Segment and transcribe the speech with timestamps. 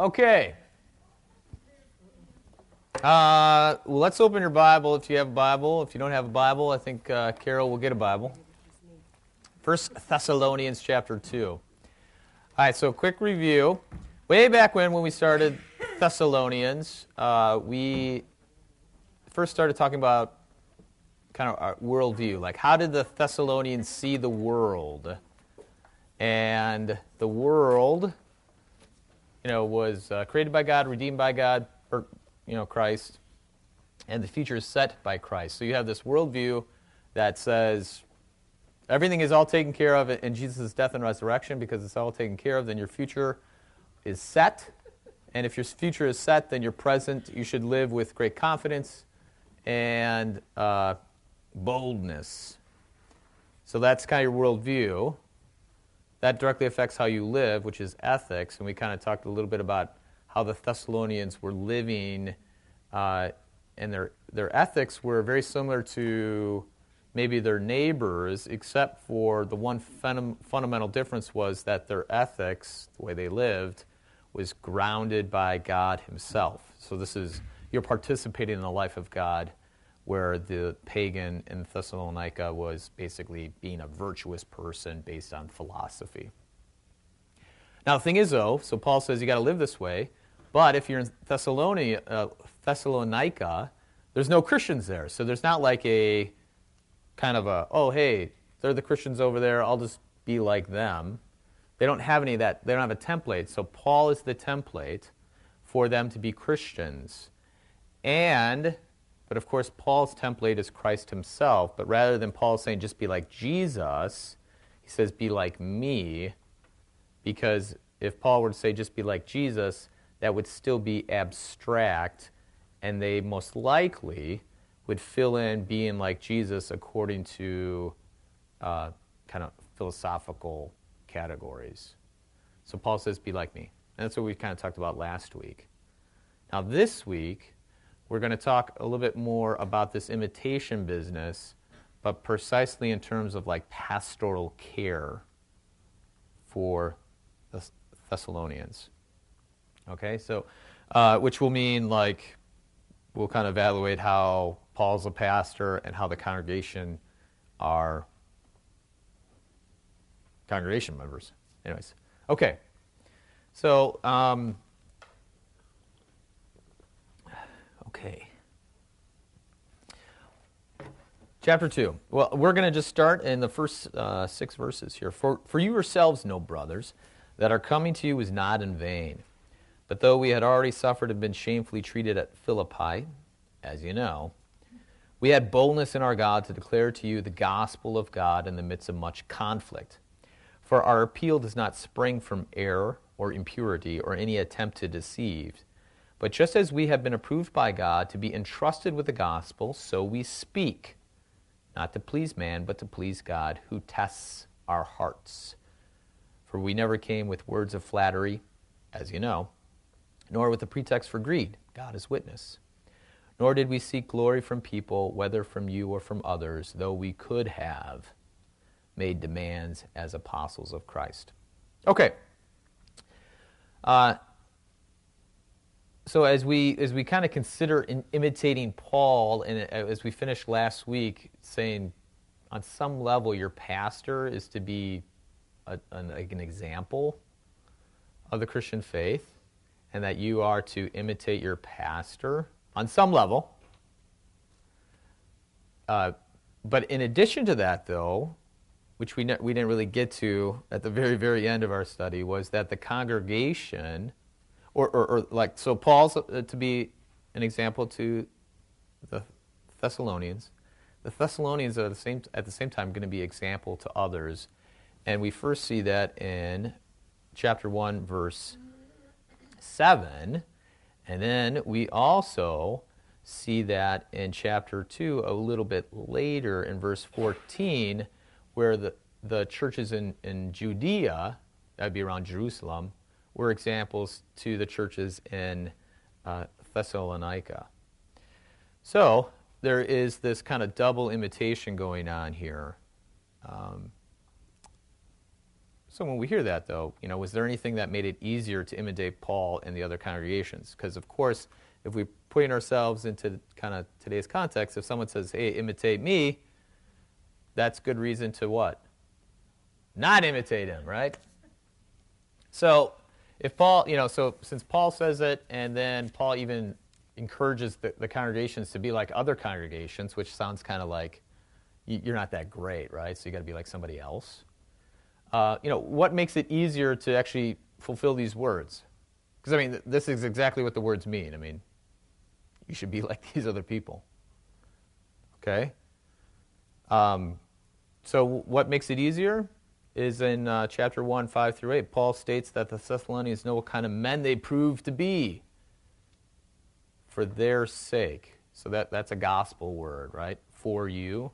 [0.00, 0.54] Okay.
[3.04, 5.82] Uh, well, let's open your Bible if you have a Bible.
[5.82, 8.34] If you don't have a Bible, I think uh, Carol will get a Bible.
[9.60, 11.48] First Thessalonians chapter 2.
[11.48, 11.60] All
[12.56, 13.78] right, so quick review.
[14.26, 15.58] Way back when, when we started
[15.98, 18.24] Thessalonians, uh, we
[19.28, 20.38] first started talking about
[21.34, 22.40] kind of our worldview.
[22.40, 25.18] Like, how did the Thessalonians see the world?
[26.18, 28.14] And the world,
[29.44, 32.06] you know, was uh, created by God, redeemed by God, or,
[32.46, 33.18] you know, Christ,
[34.08, 35.56] and the future is set by Christ.
[35.56, 36.64] So you have this worldview
[37.14, 38.02] that says
[38.88, 42.36] everything is all taken care of in Jesus' death and resurrection because it's all taken
[42.36, 43.38] care of, then your future
[44.04, 44.70] is set.
[45.32, 49.04] And if your future is set, then your present, you should live with great confidence
[49.64, 50.94] and uh,
[51.54, 52.56] boldness.
[53.64, 55.16] So that's kind of your worldview.
[56.20, 58.58] That directly affects how you live, which is ethics.
[58.58, 59.94] And we kind of talked a little bit about
[60.26, 62.34] how the Thessalonians were living,
[62.92, 63.30] uh,
[63.78, 66.64] and their, their ethics were very similar to
[67.14, 73.04] maybe their neighbors, except for the one fun- fundamental difference was that their ethics, the
[73.04, 73.84] way they lived,
[74.32, 76.72] was grounded by God Himself.
[76.78, 77.40] So this is,
[77.72, 79.50] you're participating in the life of God
[80.04, 86.30] where the pagan in Thessalonica was basically being a virtuous person based on philosophy.
[87.86, 90.10] Now, the thing is, though, so Paul says you got to live this way,
[90.52, 92.28] but if you're in Thessalonica, uh,
[92.64, 93.70] Thessalonica,
[94.14, 95.08] there's no Christians there.
[95.08, 96.32] So there's not like a
[97.16, 101.18] kind of a, oh, hey, they're the Christians over there, I'll just be like them.
[101.78, 103.48] They don't have any of that, they don't have a template.
[103.48, 105.10] So Paul is the template
[105.64, 107.30] for them to be Christians.
[108.02, 108.76] And
[109.30, 111.76] but of course, Paul's template is Christ himself.
[111.76, 114.36] But rather than Paul saying, just be like Jesus,
[114.82, 116.34] he says, be like me.
[117.22, 122.32] Because if Paul were to say, just be like Jesus, that would still be abstract.
[122.82, 124.42] And they most likely
[124.88, 127.94] would fill in being like Jesus according to
[128.60, 128.90] uh,
[129.28, 130.74] kind of philosophical
[131.06, 131.94] categories.
[132.64, 133.70] So Paul says, be like me.
[133.96, 135.68] And that's what we kind of talked about last week.
[136.52, 137.54] Now, this week,
[138.10, 141.54] we're going to talk a little bit more about this imitation business,
[142.02, 145.22] but precisely in terms of like pastoral care
[146.48, 146.96] for
[147.52, 147.64] the
[148.10, 148.90] Thessalonians.
[149.88, 150.44] Okay, so
[150.90, 152.36] uh, which will mean like
[153.14, 156.98] we'll kind of evaluate how Paul's a pastor and how the congregation
[157.60, 158.08] are
[160.48, 161.32] congregation members.
[161.64, 161.94] Anyways,
[162.28, 162.58] okay,
[163.52, 164.00] so.
[164.02, 164.56] Um,
[167.90, 168.28] Okay.
[171.42, 171.98] Chapter 2.
[172.12, 175.10] Well, we're going to just start in the first uh, six verses here.
[175.10, 176.94] For, for you yourselves know, brothers,
[177.36, 179.24] that our coming to you is not in vain.
[179.88, 183.08] But though we had already suffered and been shamefully treated at Philippi,
[183.64, 184.32] as you know,
[185.18, 188.54] we had boldness in our God to declare to you the gospel of God in
[188.54, 189.98] the midst of much conflict.
[190.62, 195.64] For our appeal does not spring from error or impurity or any attempt to deceive
[196.20, 199.72] but just as we have been approved by God to be entrusted with the gospel,
[199.72, 200.98] so we speak,
[201.74, 205.56] not to please man, but to please God, who tests our hearts.
[206.44, 208.42] For we never came with words of flattery,
[208.92, 209.48] as you know,
[210.30, 211.56] nor with a pretext for greed.
[211.72, 212.58] God is witness.
[213.38, 217.14] Nor did we seek glory from people, whether from you or from others, though we
[217.14, 218.12] could have
[218.94, 221.32] made demands as apostles of Christ.
[221.86, 222.12] Okay.
[223.82, 224.16] Uh,
[226.10, 230.10] so as we as we kind of consider in, imitating Paul, and uh, as we
[230.10, 231.92] finished last week, saying
[232.50, 235.04] on some level your pastor is to be
[235.68, 237.16] a, an, like an example
[238.32, 239.24] of the Christian faith,
[239.92, 243.54] and that you are to imitate your pastor on some level.
[245.88, 246.10] Uh,
[246.64, 248.34] but in addition to that, though,
[248.96, 251.84] which we, ne- we didn't really get to at the very, very end of our
[251.84, 254.10] study, was that the congregation
[254.74, 256.90] or, or, or like so paul's uh, to be
[257.34, 258.26] an example to
[259.08, 259.22] the
[259.80, 260.50] thessalonians.
[261.02, 264.48] The thessalonians are the same, at the same time going to be example to others.
[265.06, 266.74] And we first see that in
[267.34, 268.56] chapter 1 verse
[269.58, 270.42] 7
[271.06, 272.82] and then we also
[273.22, 278.06] see that in chapter 2 a little bit later in verse 14
[278.54, 281.38] where the, the churches in, in judea
[281.76, 282.92] that would be around jerusalem
[283.34, 285.70] were examples to the churches in
[286.24, 286.44] uh,
[286.74, 287.66] Thessalonica.
[288.82, 289.30] So
[289.60, 292.76] there is this kind of double imitation going on here.
[293.48, 293.90] Um,
[295.88, 298.62] so when we hear that, though, you know, was there anything that made it easier
[298.64, 300.74] to imitate Paul and the other congregations?
[300.76, 301.48] Because, of course,
[301.84, 306.38] if we put ourselves into kind of today's context, if someone says, hey, imitate me,
[307.54, 308.80] that's good reason to what?
[309.96, 311.18] Not imitate him, right?
[312.52, 312.92] So,
[313.40, 316.74] if Paul, you know, so since Paul says it, and then Paul even
[317.16, 321.22] encourages the, the congregations to be like other congregations, which sounds kind of like
[321.86, 323.16] you're not that great, right?
[323.16, 324.44] So you got to be like somebody else.
[325.32, 328.82] Uh, you know, what makes it easier to actually fulfill these words?
[329.40, 331.34] Because I mean, this is exactly what the words mean.
[331.34, 331.60] I mean,
[332.68, 334.04] you should be like these other people.
[335.42, 335.72] Okay.
[336.90, 337.38] Um,
[338.04, 339.48] so what makes it easier
[339.94, 341.90] is in uh, chapter 1, 5 through 8.
[341.90, 345.42] Paul states that the Thessalonians know what kind of men they prove to be
[347.08, 348.34] for their sake.
[348.52, 350.38] So that, that's a gospel word, right?
[350.50, 351.32] For you.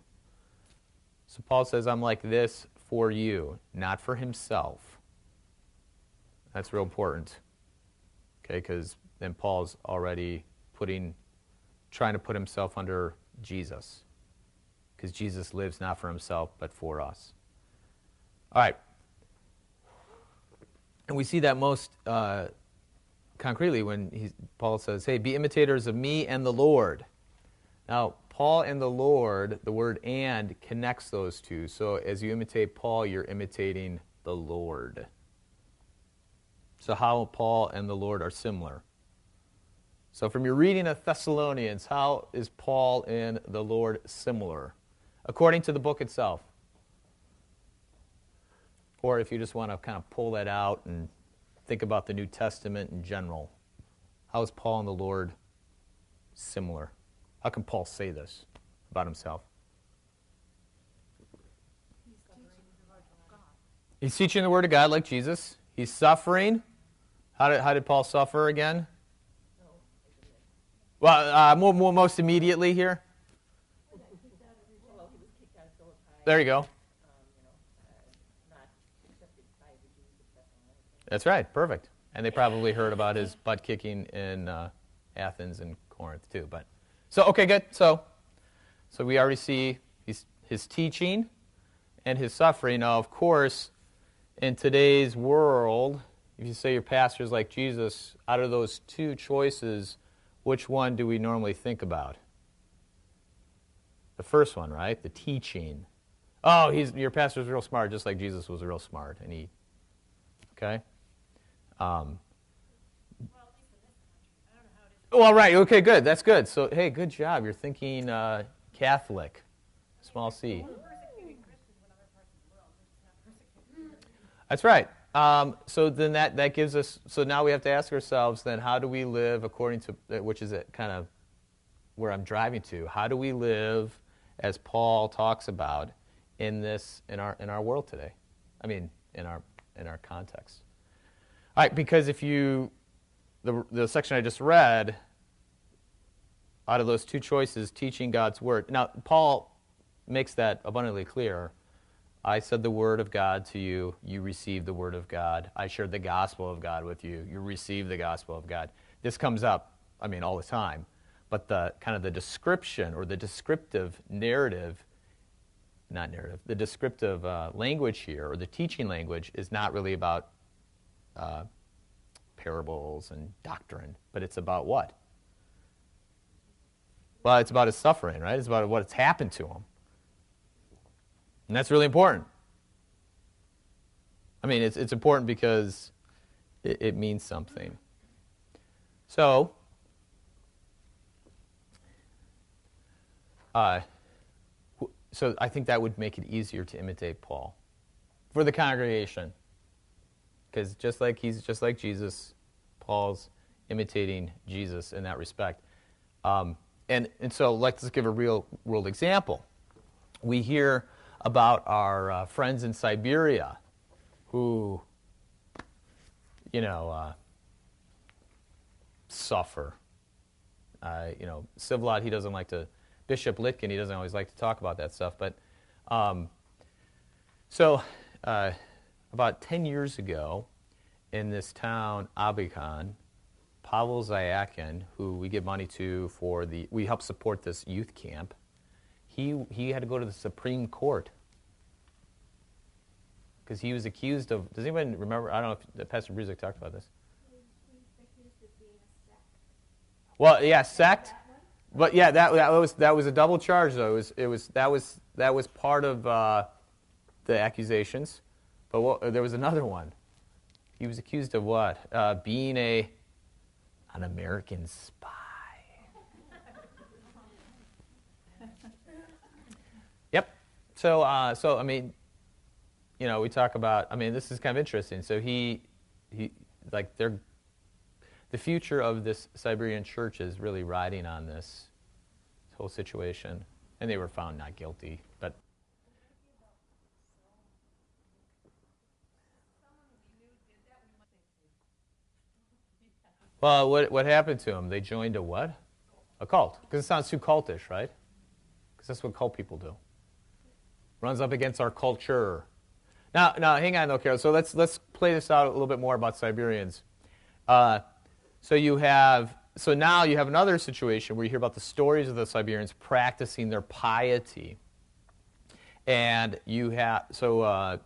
[1.27, 4.99] So Paul says, I'm like this for you, not for himself.
[6.55, 7.41] That's real important.
[8.45, 11.15] Okay, because then Paul's already putting,
[11.91, 14.03] trying to put himself under Jesus.
[14.97, 17.33] Because Jesus lives not for himself, but for us.
[18.53, 18.77] All right.
[21.09, 22.49] And we see that most uh,
[23.39, 27.05] concretely when he, Paul says, Hey, be imitators of me and the Lord.
[27.89, 31.69] Now, Paul and the Lord, the word and connects those two.
[31.69, 35.07] So as you imitate Paul, you're imitating the Lord.
[36.79, 38.83] So, how Paul and the Lord are similar.
[40.13, 44.75] So, from your reading of Thessalonians, how is Paul and the Lord similar?
[45.25, 46.43] According to the book itself.
[49.07, 51.09] Or if you just want to kind of pull that out and
[51.69, 53.53] think about the New Testament in general,
[54.33, 55.31] how is Paul and the Lord
[56.35, 56.91] similar?
[57.41, 58.47] How can Paul say this
[58.91, 59.43] about himself?
[64.01, 65.57] He's teaching the Word of God like Jesus.
[65.77, 66.61] He's suffering.
[67.39, 68.89] How did, how did Paul suffer again?
[70.99, 73.05] Well, uh, more, more, most immediately here.
[76.25, 76.67] There you go.
[81.09, 81.53] That's right.
[81.53, 81.89] Perfect.
[82.15, 84.71] And they probably heard about his butt kicking in uh,
[85.17, 86.47] Athens and Corinth too.
[86.49, 86.67] But
[87.11, 87.65] so okay, good.
[87.71, 88.01] So
[88.91, 91.27] so we already see his, his teaching
[92.05, 92.81] and his suffering.
[92.81, 93.71] Now, of course,
[94.41, 96.01] in today's world,
[96.39, 99.97] if you say your pastor is like Jesus, out of those two choices,
[100.45, 102.17] which one do we normally think about?
[104.17, 105.03] The first one, right?
[105.03, 105.87] The teaching.
[106.45, 109.49] Oh, he's your pastor's real smart, just like Jesus was real smart, and he.
[110.57, 110.83] Okay.
[111.79, 112.19] Um,
[115.13, 115.55] well, right.
[115.55, 116.05] Okay, good.
[116.05, 116.49] That's good.
[116.49, 117.45] So, hey, good job.
[117.45, 119.43] You're thinking uh, Catholic,
[120.03, 120.65] small c.
[124.49, 124.89] That's right.
[125.15, 128.59] Um, so then that, that gives us, so now we have to ask ourselves then,
[128.59, 131.07] how do we live according to, uh, which is it kind of
[131.95, 133.99] where I'm driving to, how do we live
[134.41, 135.89] as Paul talks about
[136.39, 138.13] in this, in our, in our world today?
[138.61, 139.41] I mean, in our,
[139.81, 140.61] in our context.
[141.57, 142.71] Right, because if you,
[143.43, 144.97] the, the section I just read,
[146.69, 148.71] out of those two choices, teaching God's word.
[148.71, 149.57] Now, Paul
[150.07, 151.53] makes that abundantly clear.
[152.25, 155.51] I said the word of God to you, you received the word of God.
[155.55, 158.69] I shared the gospel of God with you, you received the gospel of God.
[159.03, 160.85] This comes up, I mean, all the time.
[161.31, 164.85] But the kind of the description or the descriptive narrative,
[165.89, 170.29] not narrative, the descriptive uh, language here or the teaching language is not really about
[171.17, 171.45] uh,
[172.37, 174.93] parables and doctrine, but it's about what?
[177.23, 178.39] Well, it's about his suffering, right?
[178.39, 179.65] It's about what's happened to him.
[181.49, 182.25] And that's really important.
[184.45, 185.91] I mean, it's, it's important because
[186.63, 187.77] it, it means something.
[189.09, 189.51] So,
[193.55, 193.81] uh,
[195.13, 197.57] so I think that would make it easier to imitate Paul
[198.33, 199.33] for the congregation.
[200.57, 202.33] Because just like he's just like Jesus,
[202.81, 203.29] Paul's
[203.69, 205.61] imitating Jesus in that respect.
[206.25, 206.57] Um,
[206.89, 209.45] and, and so let's give a real world example.
[210.23, 210.89] We hear
[211.21, 213.59] about our uh, friends in Siberia
[214.29, 214.81] who,
[216.55, 217.13] you know, uh,
[219.09, 219.75] suffer.
[220.83, 222.67] Uh, you know, Sivlot, he doesn't like to,
[223.09, 225.19] Bishop Lytkin, he doesn't always like to talk about that stuff.
[225.19, 225.37] But
[225.89, 226.31] um,
[227.51, 227.83] so
[228.25, 228.53] uh,
[229.17, 230.45] about 10 years ago
[231.11, 232.93] in this town, Abakan,
[233.63, 238.35] Pavel Zayakin, who we give money to for the, we help support this youth camp,
[239.09, 241.09] he, he had to go to the Supreme Court
[243.43, 244.53] because he was accused of.
[244.53, 245.31] Does anybody remember?
[245.33, 246.89] I don't know if Pastor Bruzik talked about this.
[250.19, 251.15] Well, yeah, sect.
[251.75, 253.93] But yeah, that, that was that was a double charge though.
[253.93, 256.47] It was it was that was that was part of uh,
[257.25, 258.21] the accusations.
[259.11, 259.93] There was another one.
[260.79, 261.79] He was accused of what?
[261.93, 262.89] Uh, being a
[263.95, 265.09] an American spy.
[270.13, 270.35] yep.
[270.75, 271.95] So uh, so I mean,
[272.99, 273.87] you know, we talk about.
[273.91, 275.03] I mean, this is kind of interesting.
[275.03, 275.63] So he
[276.15, 276.31] he
[276.73, 277.19] like they're
[278.31, 281.69] the future of this Siberian church is really riding on this
[282.57, 283.45] whole situation.
[283.81, 285.03] And they were found not guilty.
[285.21, 285.37] But
[293.41, 294.69] well, what what happened to them?
[294.69, 295.55] They joined a what?
[296.21, 296.59] A cult.
[296.63, 297.91] Because it sounds too cultish, right?
[298.77, 299.77] Because that's what cult people do.
[301.01, 302.47] Runs up against our culture.
[303.15, 304.19] Now, now, hang on, though, Carol.
[304.19, 306.83] So let's let's play this out a little bit more about Siberians.
[307.47, 307.81] Uh,
[308.41, 312.09] so you have so now you have another situation where you hear about the stories
[312.09, 314.59] of the Siberians practicing their piety.
[315.87, 317.79] And you have so uh,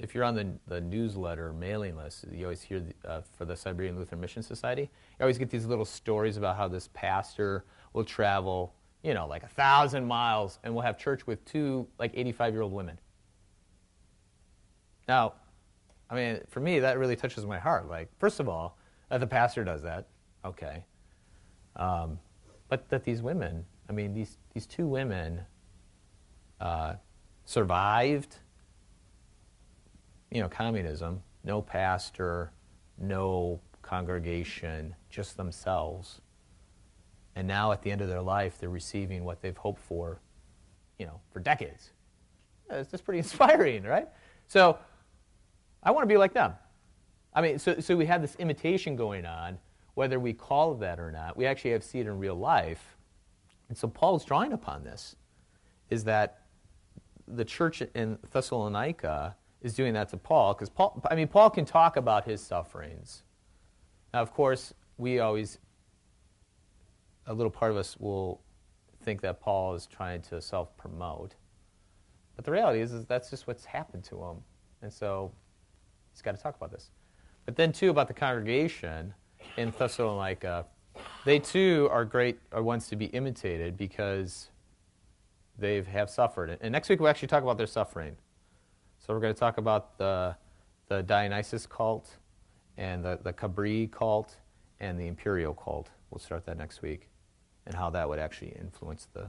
[0.00, 3.54] if you're on the, the newsletter mailing list, you always hear the, uh, for the
[3.54, 4.82] Siberian Lutheran Mission Society.
[4.82, 9.42] You always get these little stories about how this pastor will travel, you know, like
[9.42, 12.98] a thousand miles, and will have church with two like 85 year old women.
[15.06, 15.34] Now,
[16.08, 17.88] I mean, for me, that really touches my heart.
[17.88, 18.78] Like, first of all,
[19.10, 20.06] that the pastor does that,
[20.44, 20.84] okay.
[21.76, 22.18] Um,
[22.68, 25.42] but that these women, I mean, these, these two women
[26.60, 26.94] uh,
[27.44, 28.36] survived,
[30.30, 32.52] you know, communism, no pastor,
[32.98, 36.20] no congregation, just themselves.
[37.34, 40.20] And now at the end of their life, they're receiving what they've hoped for,
[40.98, 41.90] you know, for decades.
[42.70, 44.08] It's just pretty inspiring, right?
[44.46, 44.78] So
[45.82, 46.54] I want to be like them.
[47.32, 49.58] I mean, so, so we have this imitation going on,
[49.94, 51.36] whether we call it that or not.
[51.36, 52.96] We actually have see it in real life.
[53.68, 55.14] And so Paul's drawing upon this,
[55.90, 56.42] is that
[57.28, 61.64] the church in Thessalonica is doing that to Paul, because Paul, I mean, Paul can
[61.64, 63.22] talk about his sufferings.
[64.14, 65.58] Now, of course, we always,
[67.26, 68.40] a little part of us will
[69.02, 71.34] think that Paul is trying to self promote.
[72.36, 74.36] But the reality is, is that's just what's happened to him.
[74.82, 75.32] And so
[76.12, 76.90] he's got to talk about this.
[77.44, 79.12] But then, too, about the congregation
[79.56, 80.66] in Thessalonica,
[81.24, 84.50] they too are great, are ones to be imitated because
[85.58, 86.58] they have suffered.
[86.60, 88.16] And next week we'll actually talk about their suffering.
[89.10, 90.36] So we're going to talk about the,
[90.86, 92.18] the Dionysus cult
[92.76, 94.36] and the, the Cabiri cult
[94.78, 95.90] and the imperial cult.
[96.12, 97.08] We'll start that next week
[97.66, 99.28] and how that would actually influence the.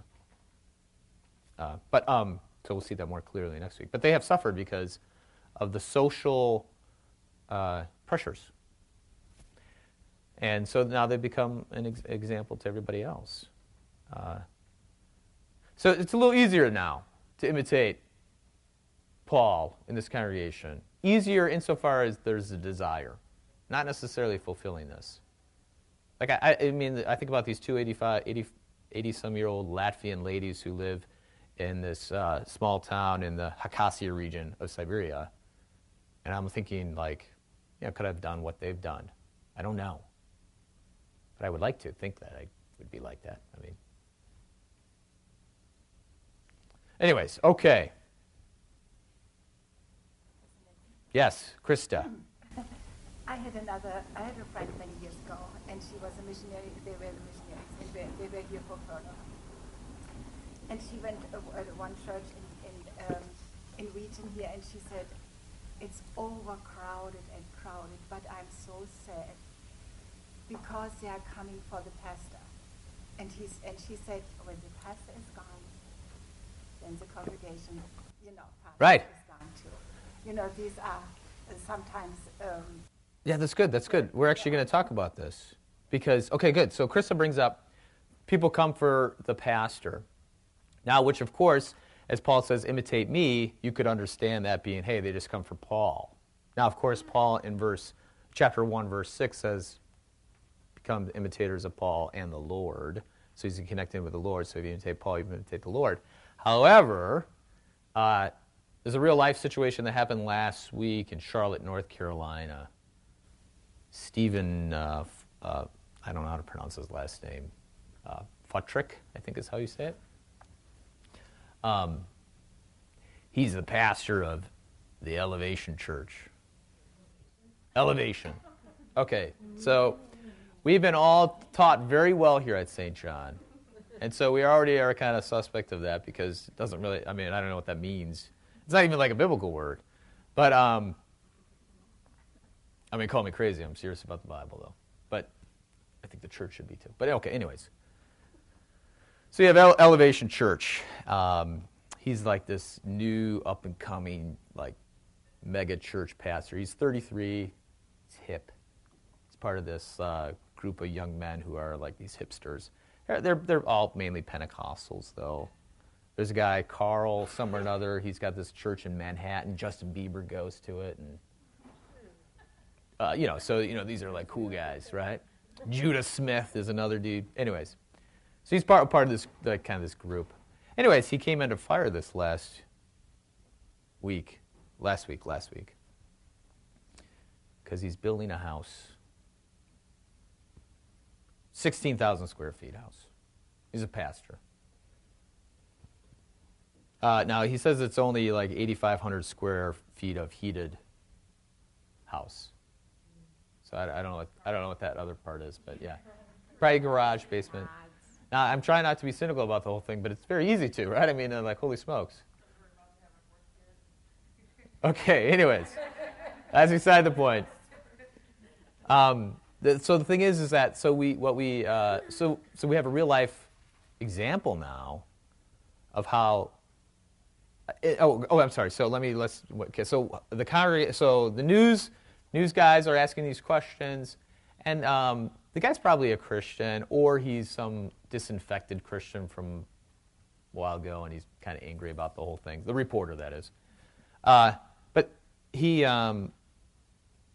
[1.58, 3.88] Uh, but um, so we'll see that more clearly next week.
[3.92, 5.00] But they have suffered because
[5.56, 6.68] of the social
[7.50, 8.52] uh, pressures.
[10.38, 13.48] And so now they become an ex- example to everybody else.
[14.16, 14.42] Uh,
[15.76, 17.06] so it's a little easier now
[17.40, 17.98] to imitate
[19.32, 20.82] Paul in this congregation.
[21.04, 23.16] Easier insofar as there's a desire,
[23.70, 25.22] not necessarily fulfilling this.
[26.20, 28.46] Like, I, I mean, I think about these two 85, 80,
[28.92, 31.08] 80 some year old Latvian ladies who live
[31.56, 35.32] in this uh, small town in the Khakassia region of Siberia.
[36.26, 37.32] And I'm thinking, like,
[37.80, 39.10] you know, could I have done what they've done?
[39.58, 40.02] I don't know.
[41.38, 43.40] But I would like to think that I would be like that.
[43.58, 43.78] I mean,
[47.00, 47.94] anyways, okay.
[51.14, 52.08] Yes, Krista.
[53.28, 55.38] I had another, I had a friend many years ago,
[55.68, 56.72] and she was a missionary.
[56.86, 59.20] They were the missionaries, and they, they were here for furlough.
[60.70, 62.76] And she went uh, at one church in in,
[63.12, 63.24] um,
[63.78, 65.06] in region here, and she said,
[65.82, 69.36] "It's overcrowded and crowded, but I'm so sad
[70.48, 72.44] because they are coming for the pastor."
[73.20, 75.64] And he's and she said, "When the pastor is gone,
[76.82, 77.84] then the congregation,
[78.24, 78.48] you know,
[78.80, 79.02] right.
[79.02, 79.76] is gone too."
[80.26, 81.02] You know, these are
[81.66, 82.18] sometimes.
[82.42, 82.64] Um,
[83.24, 83.72] yeah, that's good.
[83.72, 84.14] That's good.
[84.14, 85.56] We're actually going to talk about this
[85.90, 86.74] because okay, good.
[86.74, 87.68] So Krista brings up
[88.28, 90.04] people come for the pastor.
[90.86, 91.76] Now, which of course,
[92.10, 95.56] as Paul says, imitate me, you could understand that being, hey, they just come for
[95.56, 96.18] Paul.
[96.58, 97.94] Now, of course, Paul in verse
[98.34, 99.80] chapter 1, verse 6 says,
[100.76, 103.04] become imitators of Paul and the Lord.
[103.36, 104.48] So he's connecting with the Lord.
[104.48, 106.00] So if you imitate Paul, you imitate the Lord.
[106.38, 107.28] However,
[107.96, 108.30] uh,
[108.84, 112.68] there's a real life situation that happened last week in Charlotte, North Carolina.
[113.92, 115.04] Stephen, uh,
[115.42, 115.66] uh,
[116.06, 117.52] I don't know how to pronounce his last name,
[118.08, 118.22] uh,
[118.52, 119.98] Furtick, I think is how you say it.
[121.64, 122.00] Um,
[123.32, 124.50] he's the pastor of
[125.02, 126.28] The Elevation Church.
[127.76, 128.34] Elevation.
[128.98, 129.98] Okay, so
[130.64, 132.96] we've been all taught very well here at St.
[132.96, 133.38] John.
[134.02, 137.14] And so we already are kind of suspect of that because it doesn't really, I
[137.14, 138.32] mean, I don't know what that means.
[138.72, 139.82] It's not even like a biblical word.
[140.34, 140.96] But, um,
[142.90, 143.64] I mean, call me crazy.
[143.64, 144.74] I'm serious about the Bible, though.
[145.10, 145.30] But
[146.06, 146.88] I think the church should be too.
[146.98, 147.70] But okay, anyways.
[149.32, 150.84] So you have Ele- Elevation Church.
[151.06, 151.64] Um,
[152.00, 154.76] he's like this new up and coming, like,
[155.44, 156.58] mega church pastor.
[156.58, 157.52] He's 33.
[158.08, 158.54] He's hip.
[159.28, 162.70] He's part of this uh, group of young men who are like these hipsters.
[163.08, 165.50] They're, they're, they're all mainly Pentecostals, though.
[166.16, 168.00] There's a guy, Carl, somewhere or another.
[168.00, 169.56] He's got this church in Manhattan.
[169.56, 171.20] Justin Bieber goes to it, and
[173.00, 175.22] uh, you know, so you know these are like cool guys, right?
[175.70, 177.26] Judah Smith is another dude.
[177.38, 177.76] Anyways,
[178.44, 180.34] so he's part part of this the, kind of this group.
[180.78, 182.62] Anyways, he came under fire this last
[184.02, 184.42] week,
[184.80, 185.76] last week, last week,
[187.64, 188.90] because he's building a house,
[191.52, 193.08] sixteen thousand square feet house.
[193.72, 194.40] He's a pastor.
[197.02, 200.78] Uh, now he says it's only like 8,500 square feet of heated
[202.06, 202.50] house.
[203.64, 204.18] So I, I, don't know.
[204.18, 205.96] What, I don't know what that other part is, but yeah,
[206.60, 207.68] probably garage, basement.
[208.32, 210.70] Now I'm trying not to be cynical about the whole thing, but it's very easy
[210.70, 211.10] to, right?
[211.10, 212.24] I mean, like holy smokes.
[214.84, 215.30] Okay.
[215.30, 215.68] Anyways,
[216.52, 217.46] that's beside the point.
[218.90, 222.68] Um, the, so the thing is, is that so we what we uh, so so
[222.68, 223.48] we have a real life
[224.00, 225.04] example now
[225.94, 226.50] of how
[227.82, 228.72] it, oh, oh, I'm sorry.
[228.72, 229.44] So let me let's.
[229.54, 230.94] Okay, so the congregation.
[230.94, 231.92] So the news
[232.34, 234.18] news guys are asking these questions,
[234.66, 239.66] and um, the guy's probably a Christian, or he's some disinfected Christian from
[240.54, 242.64] a while ago, and he's kind of angry about the whole thing.
[242.66, 243.52] The reporter, that is.
[244.24, 244.54] Uh,
[244.94, 245.12] but
[245.54, 246.32] he, um,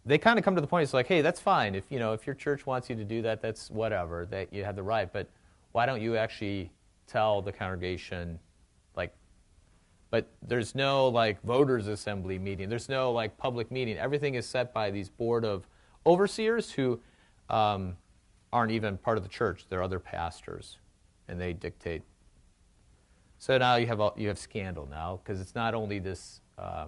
[0.05, 0.83] they kind of come to the point.
[0.83, 1.75] It's like, hey, that's fine.
[1.75, 4.25] If you know, if your church wants you to do that, that's whatever.
[4.25, 5.11] That you have the right.
[5.11, 5.27] But
[5.71, 6.71] why don't you actually
[7.07, 8.39] tell the congregation?
[10.09, 12.69] But there's no like voters assembly meeting.
[12.69, 13.97] There's no like public meeting.
[13.97, 15.67] Everything is set by these board of
[16.05, 16.99] overseers who
[17.49, 17.97] um,
[18.53, 19.65] aren't even part of the church.
[19.69, 20.77] They're other pastors
[21.27, 22.03] and they dictate.
[23.39, 26.87] So now you have all, you have scandal now because it's not only this uh,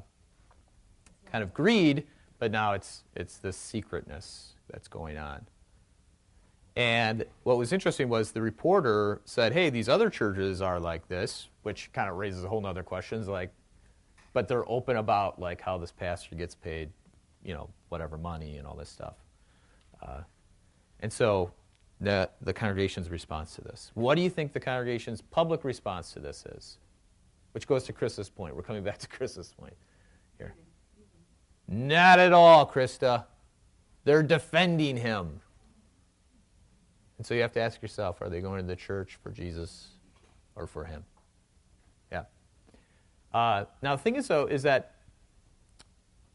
[1.31, 2.07] kind of greed
[2.39, 5.45] but now it's it's this secretness that's going on
[6.79, 11.49] and what was interesting was the reporter said, hey, these other churches are like this,
[11.63, 13.51] which kind of raises a whole other questions, like,
[14.31, 16.89] but they're open about like how this pastor gets paid,
[17.43, 19.15] you know, whatever money and all this stuff.
[20.01, 20.21] Uh,
[21.01, 21.51] and so
[21.99, 23.91] the, the congregation's response to this.
[23.95, 26.77] What do you think the congregation's public response to this is?
[27.51, 28.55] Which goes to Chris's point.
[28.55, 29.75] We're coming back to Chris's point
[30.37, 30.55] here.
[31.67, 33.25] Not at all, Krista.
[34.05, 35.41] They're defending him.
[37.19, 39.89] And so you have to ask yourself are they going to the church for Jesus
[40.55, 41.03] or for him?
[42.11, 42.23] Yeah.
[43.33, 44.95] Uh, now, the thing is, though, is that,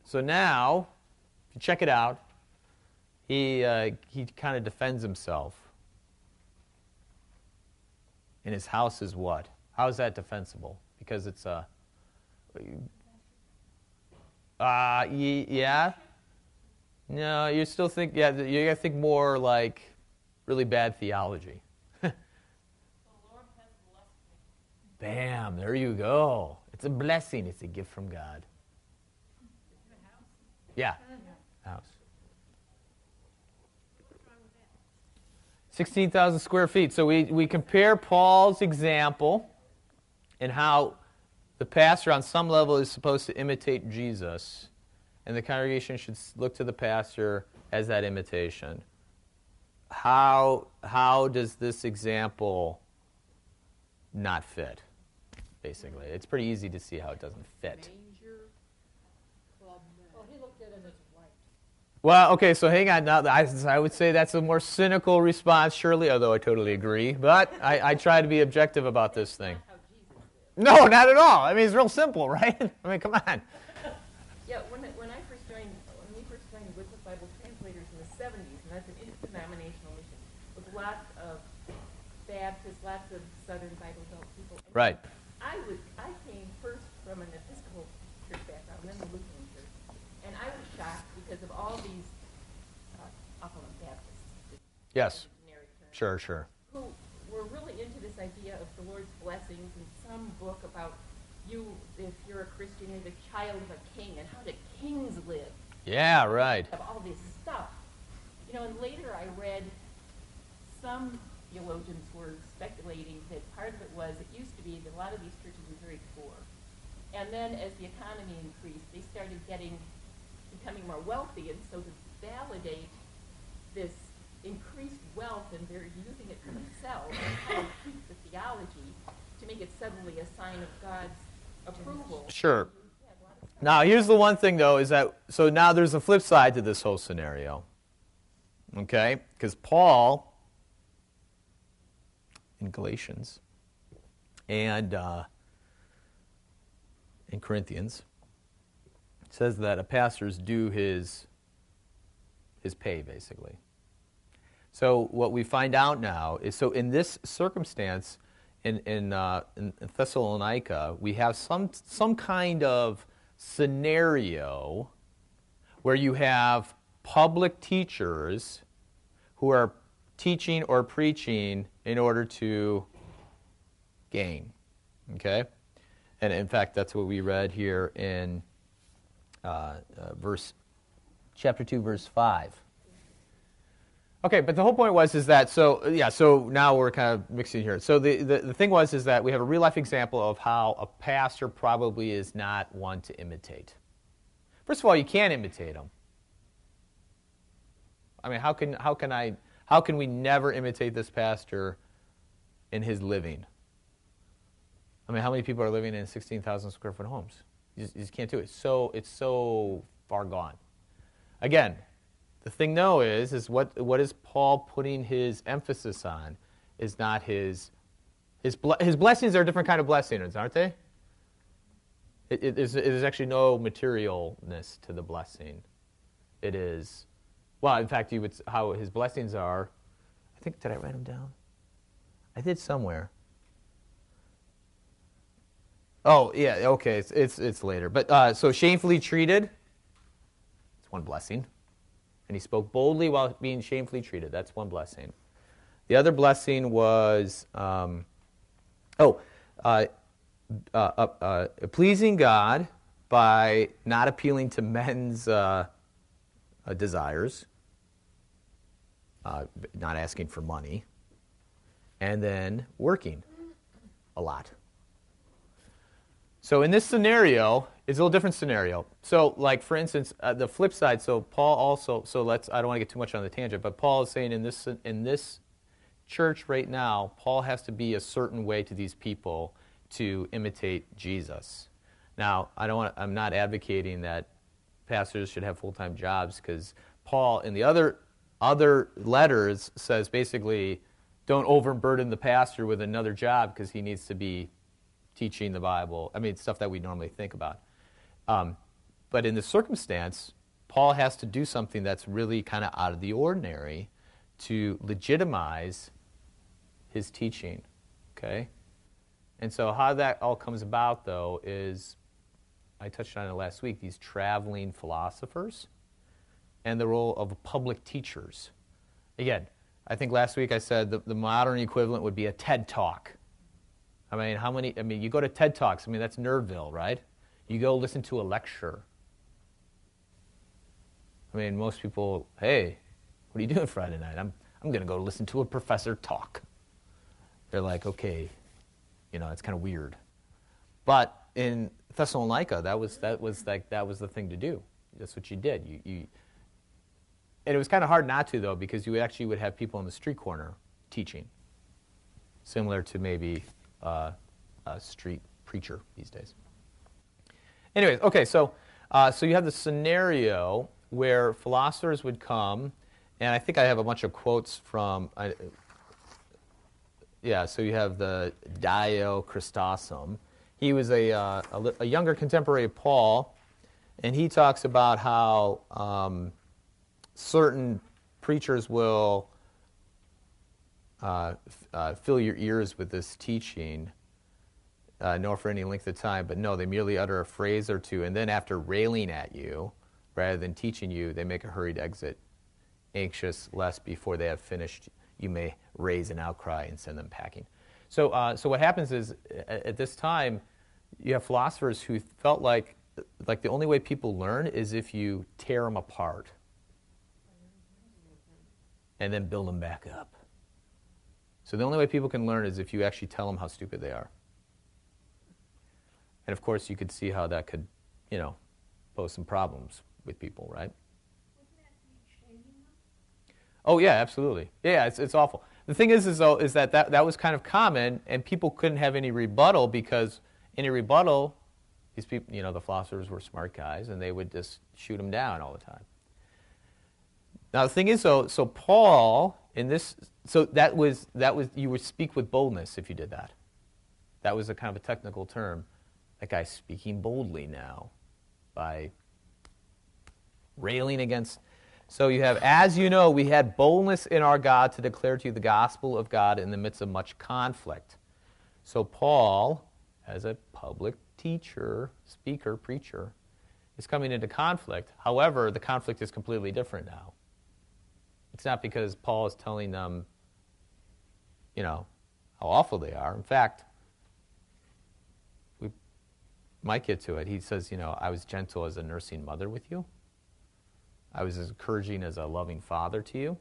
[0.04, 0.86] so now,
[1.48, 2.22] if you check it out,
[3.26, 5.54] he, uh, he kind of defends himself.
[8.44, 9.48] And his house is what?
[9.72, 10.78] How is that defensible?
[10.98, 11.66] Because it's a.
[14.60, 15.94] Uh, yeah.
[17.08, 19.93] No, you still think, yeah, you gotta think more like
[20.46, 21.60] really bad theology.
[24.98, 26.58] Bam, there you go.
[26.72, 28.44] It's a blessing, it's a gift from God.
[30.76, 30.94] Yeah,
[31.62, 31.86] house.
[35.70, 36.92] 16,000 square feet.
[36.92, 39.48] So we, we compare Paul's example
[40.40, 40.94] and how
[41.58, 44.68] the pastor, on some level, is supposed to imitate Jesus,
[45.26, 48.82] and the congregation should look to the pastor as that imitation
[49.94, 52.80] how, how does this example
[54.12, 54.82] not fit,
[55.62, 56.06] basically?
[56.06, 57.90] It's pretty easy to see how it doesn't fit.
[62.02, 63.06] Well, okay, so hang on.
[63.06, 67.12] Now, I, I would say that's a more cynical response, surely, although I totally agree.
[67.12, 69.56] But I, I try to be objective about this thing.
[70.54, 71.40] No, not at all.
[71.40, 72.60] I mean, it's real simple, right?
[72.84, 73.40] I mean, come on.
[74.46, 78.10] Yeah, when, when I first joined, when we first joined Wycliffe Bible Translators in the
[78.20, 80.20] 70s, and that's an interdenominational mission
[80.60, 81.40] with lots of
[82.28, 84.58] Baptists, lots of Southern Bible Belt people.
[84.66, 84.98] And Right.
[85.40, 87.86] I would, I came first from an Episcopal
[88.28, 89.72] church background, then the Lutheran church,
[90.26, 92.08] and I was shocked because of all these,
[93.00, 93.08] uh,
[93.42, 94.60] I'll Baptists.
[94.92, 95.22] Yes.
[95.22, 95.30] term,
[95.92, 96.46] Sure, sure.
[96.72, 96.84] Who
[97.30, 100.94] were really into this idea of the Lord's blessings and some book about
[101.48, 105.18] you, if you're a Christian, you're the child of a king, and how do kings
[105.26, 105.52] live?
[105.84, 106.66] Yeah, right.
[106.72, 107.70] Of all this stuff.
[108.48, 109.64] You know, and later I read
[110.80, 111.18] some
[111.54, 115.14] theologians were speculating that part of it was it used to be that a lot
[115.14, 116.34] of these churches were very poor.
[117.14, 119.78] And then as the economy increased, they started getting
[120.58, 122.90] becoming more wealthy, and so to validate
[123.74, 123.92] this
[124.44, 128.90] increased wealth and they're using it for themselves and kind of tweak the theology
[129.40, 131.20] to make it suddenly a sign of God's
[131.66, 132.26] approval.
[132.28, 132.68] Sure.
[133.62, 136.62] Now, here's the one thing, though, is that so now there's a flip side to
[136.62, 137.64] this whole scenario.
[138.76, 139.20] Okay?
[139.36, 140.33] Because Paul,
[142.64, 143.40] in Galatians
[144.48, 145.24] and uh,
[147.28, 148.02] in Corinthians,
[149.24, 151.26] It says that a pastor's due his,
[152.62, 153.56] his pay, basically.
[154.72, 158.18] So, what we find out now is so in this circumstance,
[158.64, 164.90] in, in, uh, in Thessalonica, we have some, some kind of scenario
[165.82, 168.62] where you have public teachers
[169.36, 169.74] who are
[170.16, 172.84] teaching or preaching in order to
[174.10, 174.52] gain.
[175.16, 175.44] Okay?
[176.20, 178.42] And in fact, that's what we read here in
[179.42, 180.54] uh, uh, verse,
[181.34, 182.60] chapter 2, verse 5.
[184.24, 187.28] Okay, but the whole point was is that so yeah so now we're kind of
[187.28, 187.78] mixing here.
[187.78, 190.38] So the, the, the thing was is that we have a real life example of
[190.38, 193.74] how a pastor probably is not one to imitate.
[194.64, 195.90] First of all, you can't imitate him.
[198.22, 199.34] I mean, how can how can I
[199.66, 201.78] how can we never imitate this pastor
[202.72, 203.46] in his living?
[205.08, 207.42] I mean, how many people are living in 16,000 square foot homes?
[207.76, 208.48] You just, you just can't do it.
[208.48, 210.54] So it's so far gone.
[211.42, 211.76] Again,
[212.42, 216.36] the thing, though, is, is what, what is Paul putting his emphasis on
[216.78, 217.70] is not his,
[218.42, 220.74] his, his blessings are a different kind of blessings, aren't they?
[222.30, 225.62] It, it, is actually no materialness to the blessing.
[226.42, 227.06] It is,
[227.64, 229.70] well, in fact, you would, how his blessings are,
[230.36, 231.32] I think, did I write them down?
[232.36, 233.10] I did somewhere.
[236.04, 237.88] Oh, yeah, okay, it's, it's, it's later.
[237.88, 239.48] But uh, so shamefully treated,
[240.78, 241.46] it's one blessing.
[242.28, 244.30] And he spoke boldly while being shamefully treated.
[244.30, 245.14] That's one blessing.
[245.88, 248.04] The other blessing was, um,
[248.98, 249.22] oh,
[249.64, 249.86] uh,
[250.74, 252.68] uh, uh, uh pleasing God
[253.08, 255.64] by not appealing to men's uh,
[259.24, 260.84] uh, not asking for money,
[262.00, 263.22] and then working
[264.16, 264.50] a lot.
[266.40, 268.84] So in this scenario, it's a little different scenario.
[269.00, 271.00] So, like for instance, uh, the flip side.
[271.00, 272.02] So Paul also.
[272.04, 272.50] So let's.
[272.52, 274.42] I don't want to get too much on the tangent, but Paul is saying in
[274.42, 275.40] this in this
[276.06, 279.54] church right now, Paul has to be a certain way to these people
[279.90, 281.68] to imitate Jesus.
[282.18, 282.94] Now, I don't want.
[282.96, 284.28] I'm not advocating that
[284.86, 287.96] pastors should have full time jobs because Paul in the other
[288.44, 290.82] other letters says basically,
[291.24, 294.50] don't overburden the pastor with another job because he needs to be
[295.14, 296.10] teaching the Bible.
[296.14, 297.60] I mean, stuff that we normally think about.
[298.28, 298.58] Um,
[299.10, 300.32] but in this circumstance,
[300.68, 303.88] Paul has to do something that's really kind of out of the ordinary
[304.40, 305.90] to legitimize
[306.90, 307.62] his teaching.
[308.18, 308.48] Okay?
[309.38, 311.96] And so, how that all comes about, though, is
[312.78, 315.68] I touched on it last week these traveling philosophers
[316.64, 318.50] and the role of public teachers.
[319.18, 319.46] Again,
[319.86, 323.12] I think last week I said the, the modern equivalent would be a TED Talk.
[324.10, 324.74] I mean, how many?
[324.78, 325.86] I mean, you go to TED Talks.
[325.86, 327.00] I mean, that's Nerdville, right?
[327.48, 328.82] You go listen to a lecture.
[331.34, 332.78] I mean, most people, hey,
[333.32, 334.16] what are you doing Friday night?
[334.16, 336.40] I'm, I'm going to go listen to a professor talk.
[337.50, 338.30] They're like, okay,
[339.12, 339.96] you know, it's kind of weird.
[340.84, 344.62] But in Thessalonica, that was, that was, like, that was the thing to do.
[344.96, 345.66] That's what you did.
[345.66, 346.06] You, you,
[347.46, 349.78] and it was kind of hard not to, though, because you actually would have people
[349.78, 350.54] on the street corner
[350.90, 351.28] teaching,
[352.44, 353.44] similar to maybe
[353.82, 354.12] uh,
[354.66, 356.34] a street preacher these days.
[357.76, 358.52] Anyways, okay, so,
[358.90, 362.72] uh, so you have the scenario where philosophers would come,
[363.20, 365.10] and I think I have a bunch of quotes from.
[367.22, 370.18] Yeah, so you have the Dio Chrysostom.
[370.58, 373.34] He was a, uh, a, a, younger contemporary of Paul,
[374.02, 376.32] and he talks about how um,
[377.14, 377.80] certain
[378.20, 379.28] preachers will
[381.02, 381.34] uh,
[381.72, 383.90] uh, fill your ears with this teaching,
[385.00, 387.78] uh, nor for any length of time, but no, they merely utter a phrase or
[387.78, 389.70] two, and then after railing at you,
[390.14, 392.18] rather than teaching you, they make a hurried exit,
[392.94, 397.46] anxious lest before they have finished you may raise an outcry and send them packing.
[397.88, 399.14] So, uh, so what happens is
[399.48, 400.40] at, at this time,
[401.02, 402.76] you have philosophers who felt like
[403.26, 406.28] like the only way people learn is if you tear them apart
[409.00, 410.14] and then build them back up.
[411.42, 413.80] So the only way people can learn is if you actually tell them how stupid
[413.80, 414.10] they are.
[416.26, 417.66] And of course, you could see how that could,
[418.10, 418.36] you know,
[418.96, 420.72] pose some problems with people, right?
[423.66, 424.50] Oh yeah, absolutely.
[424.62, 425.42] Yeah, it's, it's awful.
[425.66, 428.50] The thing is, is though, is that, that that was kind of common, and people
[428.50, 430.20] couldn't have any rebuttal because
[430.58, 431.36] any rebuttal,
[431.94, 435.10] these people, you know, the philosophers were smart guys, and they would just shoot them
[435.10, 435.84] down all the time.
[437.54, 439.94] Now the thing is, though, so Paul in this,
[440.26, 443.32] so that was that was you would speak with boldness if you did that.
[444.22, 445.64] That was a kind of a technical term.
[446.20, 447.90] That guy's speaking boldly now
[448.54, 448.90] by
[450.56, 451.38] railing against
[451.86, 455.28] so you have, as you know, we had boldness in our God to declare to
[455.28, 457.98] you the gospel of God in the midst of much conflict.
[458.64, 459.70] So Paul,
[460.06, 463.12] as a public teacher, speaker, preacher,
[463.76, 464.90] is coming into conflict.
[464.98, 467.12] However, the conflict is completely different now.
[468.34, 470.04] It's not because Paul is telling them,
[471.54, 471.86] you know,
[472.40, 473.14] how awful they are.
[473.14, 473.64] In fact,
[475.60, 475.70] we
[476.62, 477.28] might get to it.
[477.28, 479.84] He says, you know, I was gentle as a nursing mother with you.
[481.14, 483.38] I was as encouraging as a loving father to you.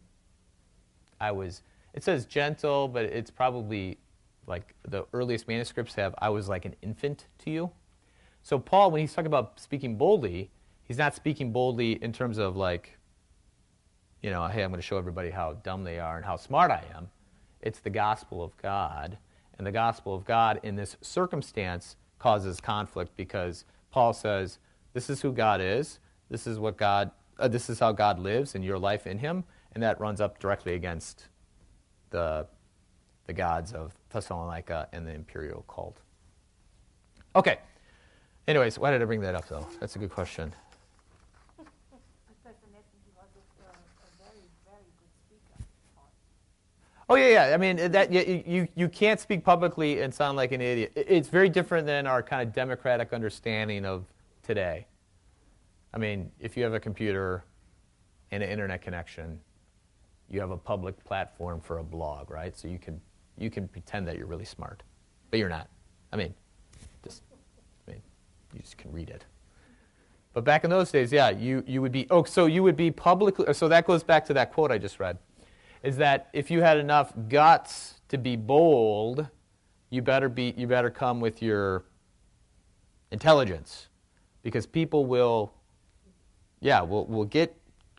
[1.19, 1.63] I was,
[1.95, 3.97] it says gentle, but it's probably
[4.45, 7.71] like the earliest manuscripts have, I was like an infant to you.
[8.43, 10.51] So, Paul, when he's talking about speaking boldly,
[10.83, 12.99] he's not speaking boldly in terms of like,
[14.23, 16.71] you know, hey, I'm going to show everybody how dumb they are and how smart
[16.71, 17.09] I am.
[17.61, 19.19] It's the gospel of God.
[19.59, 24.57] And the gospel of God in this circumstance causes conflict because Paul says,
[24.93, 25.99] this is who God is.
[26.31, 29.43] This is what God uh, this is how God lives and your life in Him,
[29.73, 31.27] and that runs up directly against
[32.09, 32.47] the,
[33.25, 36.01] the gods of Thessalonica and the imperial cult.
[37.35, 37.57] Okay.
[38.47, 39.67] Anyways, why did I bring that up, though?
[39.79, 40.53] That's a good question.
[47.09, 47.53] Oh yeah, yeah.
[47.53, 50.93] I mean uh, that you, you you can't speak publicly and sound like an idiot.
[50.95, 54.05] It's very different than our kind of democratic understanding of
[54.41, 54.85] today.
[55.93, 57.43] I mean, if you have a computer
[58.31, 59.39] and an internet connection,
[60.29, 62.57] you have a public platform for a blog, right?
[62.57, 62.99] So you can
[63.37, 64.83] you can pretend that you're really smart,
[65.29, 65.69] but you're not.
[66.11, 66.33] I mean,
[67.03, 67.23] just
[67.87, 68.01] I mean,
[68.53, 69.25] you just can read it.
[70.33, 72.89] But back in those days, yeah, you, you would be oh, so you would be
[72.89, 73.53] publicly.
[73.53, 75.17] So that goes back to that quote I just read,
[75.83, 79.27] is that if you had enough guts to be bold,
[79.89, 81.83] you better be you better come with your
[83.11, 83.89] intelligence,
[84.41, 85.53] because people will
[86.61, 87.55] yeah, we'll, we'll get